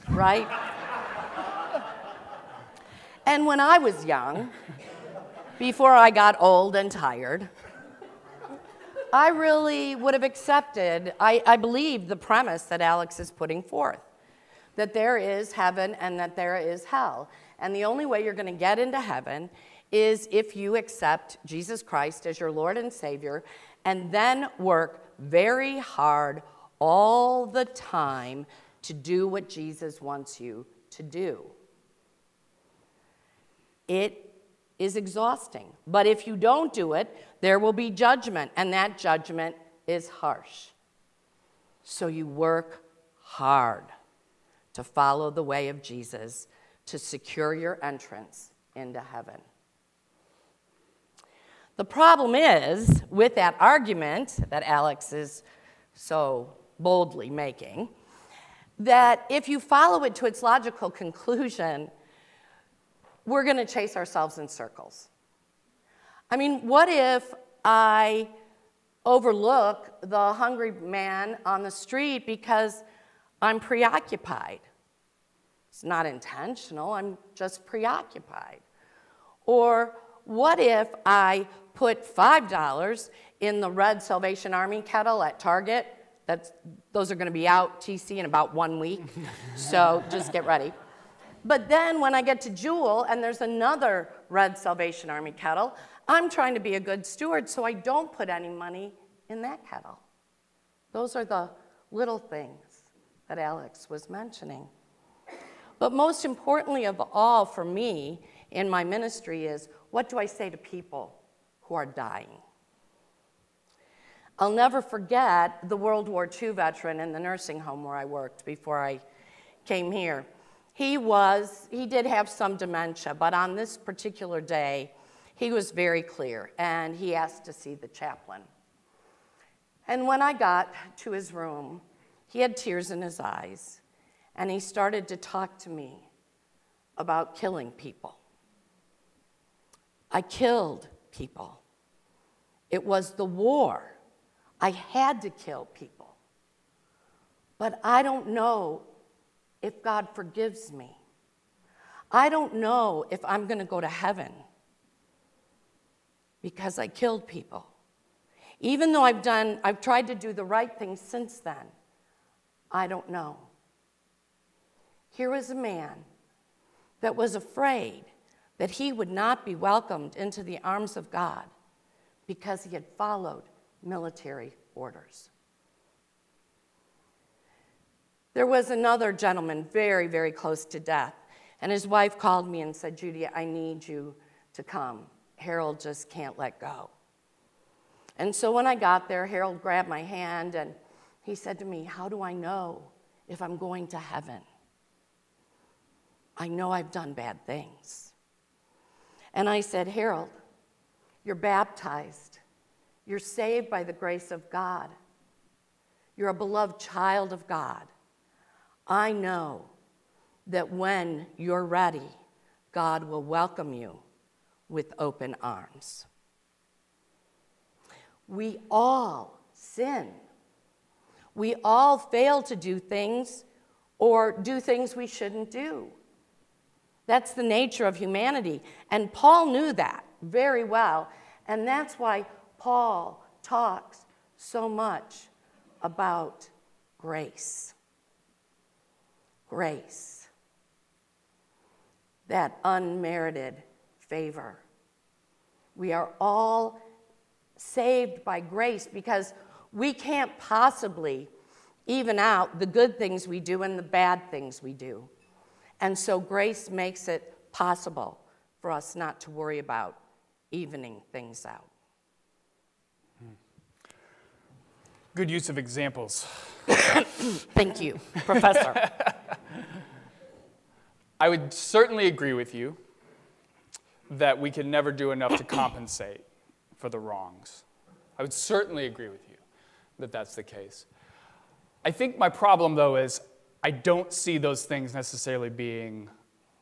right? 0.09 0.47
and 3.27 3.45
when 3.45 3.59
I 3.59 3.77
was 3.77 4.03
young, 4.03 4.49
before 5.59 5.93
I 5.93 6.09
got 6.09 6.35
old 6.39 6.75
and 6.75 6.91
tired, 6.91 7.49
I 9.11 9.29
really 9.29 9.95
would 9.95 10.13
have 10.13 10.23
accepted, 10.23 11.13
I, 11.19 11.43
I 11.45 11.57
believe, 11.57 12.07
the 12.07 12.15
premise 12.15 12.63
that 12.63 12.81
Alex 12.81 13.19
is 13.19 13.31
putting 13.31 13.61
forth 13.61 13.99
that 14.75 14.93
there 14.93 15.17
is 15.17 15.51
heaven 15.51 15.95
and 15.99 16.19
that 16.19 16.35
there 16.35 16.57
is 16.57 16.85
hell. 16.85 17.29
And 17.59 17.75
the 17.75 17.85
only 17.85 18.05
way 18.05 18.23
you're 18.23 18.33
going 18.33 18.47
to 18.47 18.51
get 18.51 18.79
into 18.79 18.99
heaven 18.99 19.49
is 19.91 20.27
if 20.31 20.55
you 20.55 20.75
accept 20.75 21.37
Jesus 21.45 21.83
Christ 21.83 22.25
as 22.25 22.39
your 22.39 22.51
Lord 22.51 22.77
and 22.77 22.91
Savior 22.91 23.43
and 23.85 24.11
then 24.11 24.47
work 24.57 25.13
very 25.19 25.77
hard 25.77 26.41
all 26.79 27.45
the 27.45 27.65
time 27.65 28.45
to 28.81 28.93
do 28.93 29.27
what 29.27 29.47
Jesus 29.47 30.01
wants 30.01 30.41
you 30.41 30.65
to 30.89 31.03
do. 31.03 31.45
It 33.87 34.32
is 34.83 34.95
exhausting. 34.95 35.67
But 35.87 36.05
if 36.05 36.27
you 36.27 36.35
don't 36.35 36.73
do 36.73 36.93
it, 36.93 37.15
there 37.41 37.59
will 37.59 37.73
be 37.73 37.89
judgment, 37.89 38.51
and 38.55 38.73
that 38.73 38.97
judgment 38.97 39.55
is 39.87 40.09
harsh. 40.09 40.67
So 41.83 42.07
you 42.07 42.25
work 42.25 42.83
hard 43.21 43.85
to 44.73 44.83
follow 44.83 45.29
the 45.29 45.43
way 45.43 45.69
of 45.69 45.81
Jesus 45.81 46.47
to 46.85 46.99
secure 46.99 47.53
your 47.53 47.79
entrance 47.83 48.51
into 48.75 48.99
heaven. 48.99 49.39
The 51.75 51.85
problem 51.85 52.35
is, 52.35 53.03
with 53.09 53.35
that 53.35 53.55
argument 53.59 54.39
that 54.49 54.63
Alex 54.63 55.11
is 55.11 55.43
so 55.93 56.53
boldly 56.79 57.29
making, 57.29 57.89
that 58.79 59.25
if 59.29 59.47
you 59.47 59.59
follow 59.59 60.03
it 60.03 60.15
to 60.15 60.25
its 60.25 60.43
logical 60.43 60.89
conclusion, 60.89 61.89
we're 63.25 63.43
going 63.43 63.57
to 63.57 63.65
chase 63.65 63.95
ourselves 63.95 64.37
in 64.37 64.47
circles. 64.47 65.09
I 66.29 66.37
mean, 66.37 66.67
what 66.67 66.89
if 66.89 67.33
I 67.63 68.27
overlook 69.05 69.93
the 70.01 70.33
hungry 70.33 70.71
man 70.71 71.37
on 71.45 71.63
the 71.63 71.71
street 71.71 72.25
because 72.25 72.83
I'm 73.41 73.59
preoccupied? 73.59 74.61
It's 75.69 75.83
not 75.83 76.05
intentional, 76.05 76.93
I'm 76.93 77.17
just 77.35 77.65
preoccupied. 77.65 78.61
Or 79.45 79.95
what 80.25 80.59
if 80.59 80.87
I 81.05 81.47
put 81.73 82.03
$5 82.03 83.09
in 83.39 83.59
the 83.59 83.71
red 83.71 84.01
Salvation 84.01 84.53
Army 84.53 84.81
kettle 84.81 85.23
at 85.23 85.39
Target? 85.39 85.87
That's, 86.25 86.51
those 86.93 87.11
are 87.11 87.15
going 87.15 87.25
to 87.25 87.31
be 87.31 87.47
out, 87.47 87.81
TC, 87.81 88.17
in 88.17 88.25
about 88.25 88.53
one 88.53 88.79
week. 88.79 89.01
so 89.55 90.03
just 90.09 90.31
get 90.31 90.45
ready. 90.45 90.71
But 91.45 91.67
then 91.67 91.99
when 91.99 92.15
I 92.15 92.21
get 92.21 92.39
to 92.41 92.49
Jewel 92.49 93.03
and 93.03 93.23
there's 93.23 93.41
another 93.41 94.09
Red 94.29 94.57
Salvation 94.57 95.09
Army 95.09 95.31
kettle, 95.31 95.73
I'm 96.07 96.29
trying 96.29 96.53
to 96.53 96.59
be 96.59 96.75
a 96.75 96.79
good 96.79 97.05
steward 97.05 97.49
so 97.49 97.63
I 97.63 97.73
don't 97.73 98.11
put 98.11 98.29
any 98.29 98.49
money 98.49 98.93
in 99.29 99.41
that 99.41 99.67
kettle. 99.69 99.99
Those 100.91 101.15
are 101.15 101.25
the 101.25 101.49
little 101.91 102.19
things 102.19 102.83
that 103.27 103.37
Alex 103.37 103.89
was 103.89 104.09
mentioning. 104.09 104.67
But 105.79 105.91
most 105.91 106.23
importantly 106.23 106.85
of 106.85 107.01
all 107.11 107.45
for 107.45 107.65
me 107.65 108.21
in 108.51 108.69
my 108.69 108.83
ministry 108.83 109.45
is 109.45 109.69
what 109.91 110.07
do 110.09 110.17
I 110.17 110.25
say 110.25 110.49
to 110.49 110.57
people 110.57 111.15
who 111.61 111.75
are 111.75 111.85
dying? 111.85 112.29
I'll 114.39 114.51
never 114.51 114.81
forget 114.81 115.69
the 115.69 115.77
World 115.77 116.09
War 116.09 116.29
II 116.41 116.51
veteran 116.51 116.99
in 116.99 117.11
the 117.11 117.19
nursing 117.19 117.59
home 117.59 117.83
where 117.83 117.95
I 117.95 118.05
worked 118.05 118.45
before 118.45 118.83
I 118.83 118.99
came 119.65 119.91
here. 119.91 120.25
He 120.73 120.97
was, 120.97 121.67
he 121.69 121.85
did 121.85 122.05
have 122.07 122.27
some 122.27 122.57
dementia, 122.57 123.13
but 123.13 123.33
on 123.33 123.55
this 123.55 123.77
particular 123.77 124.41
day, 124.41 124.91
he 125.35 125.51
was 125.51 125.71
very 125.71 126.01
clear 126.01 126.51
and 126.57 126.95
he 126.95 127.13
asked 127.13 127.45
to 127.45 127.53
see 127.53 127.75
the 127.75 127.87
chaplain. 127.87 128.41
And 129.87 130.07
when 130.07 130.21
I 130.21 130.33
got 130.33 130.73
to 130.97 131.11
his 131.11 131.31
room, 131.31 131.81
he 132.27 132.39
had 132.39 132.57
tears 132.57 132.89
in 132.89 133.01
his 133.01 133.19
eyes 133.19 133.81
and 134.35 134.49
he 134.49 134.59
started 134.59 135.07
to 135.09 135.17
talk 135.17 135.59
to 135.59 135.69
me 135.69 136.09
about 136.97 137.35
killing 137.35 137.71
people. 137.71 138.17
I 140.11 140.21
killed 140.21 140.87
people. 141.11 141.59
It 142.71 142.83
was 142.83 143.13
the 143.13 143.25
war. 143.25 143.95
I 144.59 144.71
had 144.71 145.21
to 145.23 145.29
kill 145.29 145.65
people. 145.65 146.15
But 147.59 147.79
I 147.83 148.01
don't 148.01 148.29
know 148.29 148.81
if 149.63 149.81
God 149.81 150.07
forgives 150.13 150.71
me. 150.71 150.95
I 152.11 152.29
don't 152.29 152.55
know 152.55 153.05
if 153.09 153.25
I'm 153.25 153.47
going 153.47 153.57
to 153.57 153.65
go 153.65 153.81
to 153.81 153.87
heaven 153.87 154.31
because 156.43 156.77
I 156.77 156.87
killed 156.87 157.27
people. 157.27 157.65
Even 158.59 158.91
though 158.91 159.03
I've 159.03 159.23
done 159.23 159.59
I've 159.63 159.81
tried 159.81 160.07
to 160.07 160.15
do 160.15 160.33
the 160.33 160.45
right 160.45 160.77
thing 160.77 160.95
since 160.95 161.39
then. 161.39 161.65
I 162.71 162.85
don't 162.87 163.09
know. 163.09 163.37
Here 165.09 165.31
was 165.31 165.49
a 165.49 165.55
man 165.55 165.93
that 167.01 167.15
was 167.15 167.35
afraid 167.35 168.05
that 168.57 168.71
he 168.71 168.91
would 168.91 169.11
not 169.11 169.45
be 169.45 169.55
welcomed 169.55 170.15
into 170.15 170.43
the 170.43 170.59
arms 170.63 170.97
of 170.97 171.09
God 171.09 171.45
because 172.27 172.63
he 172.63 172.71
had 172.71 172.85
followed 172.97 173.43
military 173.83 174.53
orders. 174.75 175.29
There 178.33 178.47
was 178.47 178.69
another 178.69 179.13
gentleman 179.13 179.63
very, 179.71 180.07
very 180.07 180.31
close 180.31 180.65
to 180.65 180.79
death, 180.79 181.13
and 181.61 181.71
his 181.71 181.87
wife 181.87 182.17
called 182.17 182.49
me 182.49 182.61
and 182.61 182.75
said, 182.75 182.97
Judy, 182.97 183.27
I 183.27 183.45
need 183.45 183.87
you 183.87 184.15
to 184.53 184.63
come. 184.63 185.05
Harold 185.35 185.79
just 185.79 186.09
can't 186.09 186.37
let 186.37 186.59
go. 186.59 186.89
And 188.17 188.35
so 188.35 188.51
when 188.51 188.67
I 188.67 188.75
got 188.75 189.07
there, 189.07 189.25
Harold 189.25 189.61
grabbed 189.61 189.89
my 189.89 190.03
hand 190.03 190.55
and 190.55 190.73
he 191.21 191.35
said 191.35 191.59
to 191.59 191.65
me, 191.65 191.83
How 191.83 192.09
do 192.09 192.21
I 192.21 192.33
know 192.33 192.83
if 193.27 193.41
I'm 193.41 193.57
going 193.57 193.87
to 193.87 193.97
heaven? 193.97 194.41
I 196.37 196.47
know 196.47 196.71
I've 196.71 196.91
done 196.91 197.13
bad 197.13 197.45
things. 197.45 198.13
And 199.33 199.49
I 199.49 199.61
said, 199.61 199.87
Harold, 199.87 200.29
you're 201.23 201.35
baptized. 201.35 202.39
You're 203.05 203.19
saved 203.19 203.69
by 203.69 203.83
the 203.83 203.93
grace 203.93 204.31
of 204.31 204.49
God. 204.49 204.89
You're 206.15 206.29
a 206.29 206.33
beloved 206.33 206.79
child 206.79 207.33
of 207.33 207.47
God. 207.47 207.83
I 208.87 209.11
know 209.11 209.65
that 210.47 210.71
when 210.71 211.27
you're 211.37 211.65
ready, 211.65 212.09
God 212.71 213.03
will 213.03 213.23
welcome 213.23 213.73
you 213.73 213.99
with 214.67 214.93
open 214.99 215.35
arms. 215.41 216.05
We 218.27 218.57
all 218.69 219.39
sin. 219.53 220.09
We 221.35 221.55
all 221.63 221.97
fail 221.97 222.41
to 222.43 222.55
do 222.55 222.79
things 222.79 223.43
or 223.99 224.31
do 224.31 224.59
things 224.59 224.95
we 224.95 225.07
shouldn't 225.07 225.51
do. 225.51 225.87
That's 227.05 227.33
the 227.33 227.43
nature 227.43 227.85
of 227.85 227.95
humanity. 227.95 228.61
And 228.91 229.11
Paul 229.11 229.47
knew 229.47 229.73
that 229.73 230.03
very 230.21 230.63
well. 230.63 231.09
And 231.47 231.67
that's 231.67 231.95
why 231.95 232.25
Paul 232.57 233.23
talks 233.41 234.05
so 234.37 234.69
much 234.69 235.27
about 235.81 236.49
grace. 236.97 237.73
Grace. 239.53 240.27
That 242.27 242.57
unmerited 242.65 243.61
favor. 243.99 244.57
We 245.75 245.93
are 245.93 246.09
all 246.19 246.79
saved 247.55 248.23
by 248.23 248.39
grace 248.39 248.87
because 248.91 249.35
we 249.71 249.93
can't 249.93 250.35
possibly 250.39 251.29
even 251.85 252.17
out 252.17 252.57
the 252.59 252.65
good 252.65 252.97
things 252.97 253.27
we 253.27 253.39
do 253.39 253.61
and 253.61 253.77
the 253.77 253.83
bad 253.83 254.31
things 254.31 254.63
we 254.63 254.73
do. 254.73 255.07
And 255.81 255.95
so 255.95 256.19
grace 256.19 256.71
makes 256.71 257.07
it 257.07 257.35
possible 257.51 258.21
for 258.59 258.71
us 258.71 258.95
not 258.95 259.21
to 259.21 259.29
worry 259.29 259.59
about 259.59 259.99
evening 260.49 261.03
things 261.11 261.45
out. 261.45 261.67
Good 265.13 265.29
use 265.29 265.47
of 265.49 265.59
examples. 265.59 266.23
Thank 266.65 267.79
you, 267.79 267.99
Professor. 268.25 268.73
I 271.23 271.29
would 271.29 271.53
certainly 271.53 272.07
agree 272.07 272.33
with 272.33 272.53
you 272.53 272.75
that 274.11 274.41
we 274.41 274.51
can 274.51 274.69
never 274.69 274.91
do 274.91 275.11
enough 275.11 275.37
to 275.37 275.45
compensate 275.45 276.19
for 276.77 276.89
the 276.89 276.99
wrongs. 276.99 277.63
I 278.19 278.23
would 278.23 278.33
certainly 278.33 278.87
agree 278.87 279.07
with 279.07 279.21
you 279.29 279.37
that 279.99 280.11
that's 280.11 280.35
the 280.35 280.43
case. 280.43 280.85
I 281.85 281.91
think 281.91 282.17
my 282.17 282.27
problem, 282.27 282.75
though, 282.75 282.97
is 282.97 283.21
I 283.63 283.71
don't 283.71 284.11
see 284.11 284.37
those 284.37 284.65
things 284.65 284.93
necessarily 284.93 285.49
being 285.49 286.09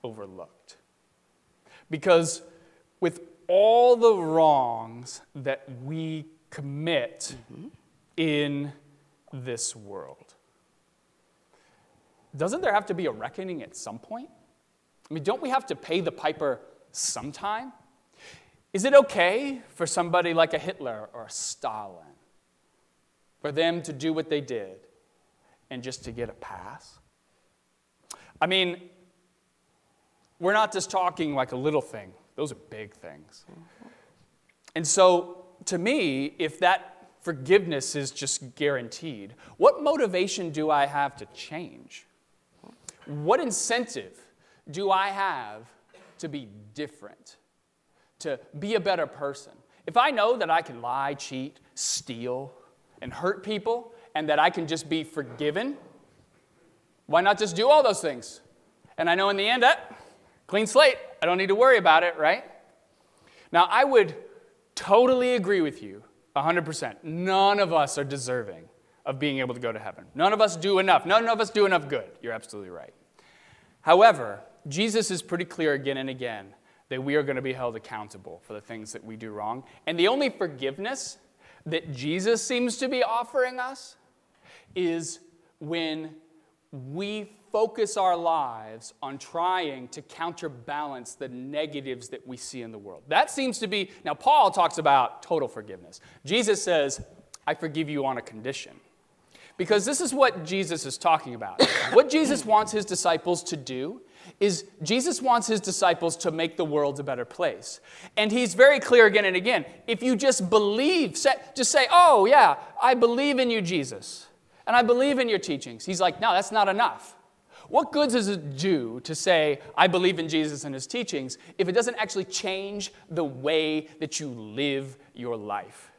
overlooked. 0.04 0.78
Because 1.90 2.44
with 3.00 3.22
all 3.48 3.96
the 3.96 4.14
wrongs 4.14 5.22
that 5.34 5.64
we 5.84 6.28
commit 6.52 7.36
mm-hmm. 7.52 7.70
in 8.16 8.74
this 9.34 9.76
world, 9.76 10.36
doesn't 12.38 12.62
there 12.62 12.76
have 12.76 12.86
to 12.86 12.94
be 12.94 13.08
a 13.08 13.12
reckoning 13.12 13.64
at 13.64 13.76
some 13.76 13.98
point? 13.98 14.30
I 15.12 15.14
mean, 15.14 15.24
don't 15.24 15.42
we 15.42 15.50
have 15.50 15.66
to 15.66 15.76
pay 15.76 16.00
the 16.00 16.12
piper 16.12 16.62
sometime? 16.94 17.74
Is 18.72 18.86
it 18.86 18.94
okay 18.94 19.60
for 19.76 19.86
somebody 19.86 20.34
like 20.34 20.54
a 20.54 20.58
Hitler 20.58 21.10
or 21.12 21.26
a 21.26 21.30
Stalin 21.30 22.16
for 23.42 23.52
them 23.52 23.82
to 23.82 23.92
do 23.92 24.14
what 24.14 24.30
they 24.30 24.40
did 24.40 24.78
and 25.70 25.84
just 25.84 26.06
to 26.06 26.14
get 26.14 26.30
a 26.30 26.34
pass? 26.34 27.00
I 28.40 28.48
mean, 28.48 28.84
we're 30.40 30.54
not 30.54 30.72
just 30.72 30.90
talking 30.90 31.36
like 31.36 31.52
a 31.52 31.58
little 31.58 31.82
thing, 31.82 32.14
those 32.38 32.54
are 32.54 32.62
big 32.70 32.94
things. 32.94 33.44
And 34.76 34.88
so, 34.88 35.44
to 35.66 35.78
me, 35.78 36.36
if 36.40 36.58
that 36.60 37.10
forgiveness 37.20 37.98
is 37.98 38.12
just 38.12 38.56
guaranteed, 38.56 39.36
what 39.58 39.84
motivation 39.84 40.52
do 40.52 40.70
I 40.70 40.86
have 40.86 41.18
to 41.18 41.26
change? 41.34 42.06
What 43.06 43.42
incentive 43.42 44.18
do 44.70 44.92
I 44.92 45.08
have 45.10 45.64
to 46.20 46.28
be 46.28 46.48
different, 46.74 47.38
to 48.20 48.40
be 48.60 48.76
a 48.76 48.80
better 48.80 49.08
person? 49.08 49.54
If 49.88 49.98
I 49.98 50.12
know 50.12 50.38
that 50.38 50.50
I 50.50 50.62
can 50.62 50.82
lie, 50.82 51.16
cheat, 51.16 51.60
steal, 51.74 52.54
and 53.02 53.12
hurt 53.12 53.44
people, 53.44 53.94
and 54.14 54.30
that 54.30 54.40
I 54.40 54.50
can 54.50 54.68
just 54.68 54.90
be 54.90 55.04
forgiven, 55.04 55.78
why 57.08 57.22
not 57.22 57.40
just 57.40 57.56
do 57.56 57.70
all 57.70 57.82
those 57.82 58.02
things? 58.02 58.42
And 58.98 59.10
I 59.10 59.16
know 59.16 59.30
in 59.30 59.38
the 59.38 59.48
end, 59.48 59.64
eh, 59.64 59.76
clean 60.48 60.68
slate, 60.68 60.98
I 61.22 61.26
don't 61.26 61.38
need 61.38 61.48
to 61.48 61.56
worry 61.56 61.78
about 61.78 62.04
it, 62.04 62.18
right? 62.18 62.44
Now, 63.52 63.68
I 63.70 63.84
would 63.84 64.16
totally 64.76 65.36
agree 65.36 65.62
with 65.62 65.82
you 65.82 66.04
100%. 66.36 67.04
None 67.04 67.60
of 67.60 67.74
us 67.74 67.98
are 67.98 68.04
deserving 68.04 68.66
of 69.06 69.20
being 69.20 69.40
able 69.40 69.54
to 69.54 69.60
go 69.60 69.72
to 69.72 69.80
heaven. 69.80 70.06
None 70.16 70.34
of 70.34 70.42
us 70.42 70.56
do 70.56 70.80
enough. 70.80 71.06
None 71.06 71.28
of 71.28 71.42
us 71.42 71.50
do 71.50 71.66
enough 71.66 71.88
good. 71.90 72.10
You're 72.22 72.34
absolutely 72.34 72.70
right. 72.70 72.94
However, 73.82 74.42
Jesus 74.68 75.12
is 75.12 75.22
pretty 75.22 75.46
clear 75.46 75.74
again 75.74 75.98
and 75.98 76.10
again 76.10 76.54
that 76.90 77.02
we 77.02 77.16
are 77.16 77.24
going 77.24 77.38
to 77.38 77.42
be 77.42 77.54
held 77.54 77.76
accountable 77.76 78.42
for 78.44 78.54
the 78.54 78.62
things 78.62 78.92
that 78.94 79.04
we 79.04 79.16
do 79.16 79.32
wrong. 79.32 79.64
And 79.88 79.98
the 79.98 80.08
only 80.08 80.30
forgiveness 80.30 81.18
that 81.66 81.94
Jesus 81.94 82.44
seems 82.44 82.78
to 82.78 82.90
be 82.90 83.02
offering 83.02 83.60
us 83.60 83.96
is 84.76 85.20
when 85.60 86.16
we 86.72 87.32
focus 87.52 87.98
our 87.98 88.16
lives 88.16 88.94
on 89.02 89.18
trying 89.18 89.88
to 89.90 90.02
counterbalance 90.02 91.16
the 91.16 91.28
negatives 91.28 92.08
that 92.10 92.26
we 92.26 92.38
see 92.38 92.62
in 92.62 92.72
the 92.72 92.78
world. 92.78 93.04
That 93.08 93.30
seems 93.30 93.60
to 93.60 93.68
be, 93.68 93.92
now, 94.06 94.14
Paul 94.14 94.52
talks 94.52 94.78
about 94.78 95.22
total 95.22 95.48
forgiveness. 95.48 96.00
Jesus 96.26 96.64
says, 96.64 97.04
I 97.46 97.54
forgive 97.54 97.90
you 97.90 98.06
on 98.06 98.18
a 98.18 98.22
condition. 98.22 98.74
Because 99.58 99.86
this 99.86 100.02
is 100.02 100.14
what 100.14 100.46
Jesus 100.46 100.86
is 100.86 100.98
talking 100.98 101.36
about. 101.36 101.62
what 101.94 102.10
Jesus 102.10 102.46
wants 102.46 102.72
his 102.72 102.86
disciples 102.86 103.44
to 103.44 103.58
do 103.58 104.02
is 104.40 104.66
Jesus 104.82 105.22
wants 105.22 105.48
his 105.48 105.60
disciples 105.60 106.18
to 106.18 106.32
make 106.32 106.58
the 106.58 106.66
world 106.66 107.00
a 107.00 107.04
better 107.04 107.26
place. 107.26 107.80
And 108.18 108.32
he's 108.32 108.54
very 108.54 108.80
clear 108.80 109.06
again 109.06 109.26
and 109.26 109.36
again. 109.36 109.66
If 109.88 110.02
you 110.02 110.16
just 110.16 110.50
believe, 110.50 111.14
just 111.14 111.72
say, 111.72 111.88
oh, 111.92 112.26
yeah, 112.26 112.56
I 112.82 112.94
believe 112.94 113.40
in 113.40 113.50
you, 113.50 113.62
Jesus, 113.62 114.28
and 114.66 114.76
I 114.76 114.82
believe 114.82 115.20
in 115.20 115.30
your 115.30 115.40
teachings. 115.40 115.86
He's 115.86 116.02
like, 116.02 116.20
no, 116.20 116.34
that's 116.34 116.52
not 116.52 116.68
enough. 116.68 117.16
What 117.70 117.92
good 117.92 118.10
does 118.10 118.28
it 118.28 118.58
do 118.58 119.00
to 119.02 119.16
say, 119.16 119.60
I 119.78 119.88
believe 119.88 120.20
in 120.20 120.28
Jesus 120.28 120.66
and 120.66 120.74
his 120.74 120.88
teachings, 120.88 121.38
if 121.58 121.70
it 121.70 121.72
doesn't 121.74 121.96
actually 121.96 122.26
change 122.26 122.92
the 123.10 123.24
way 123.24 123.88
that 124.00 124.20
you 124.20 124.30
live 124.30 124.98
your 125.14 125.38
life? 125.38 125.91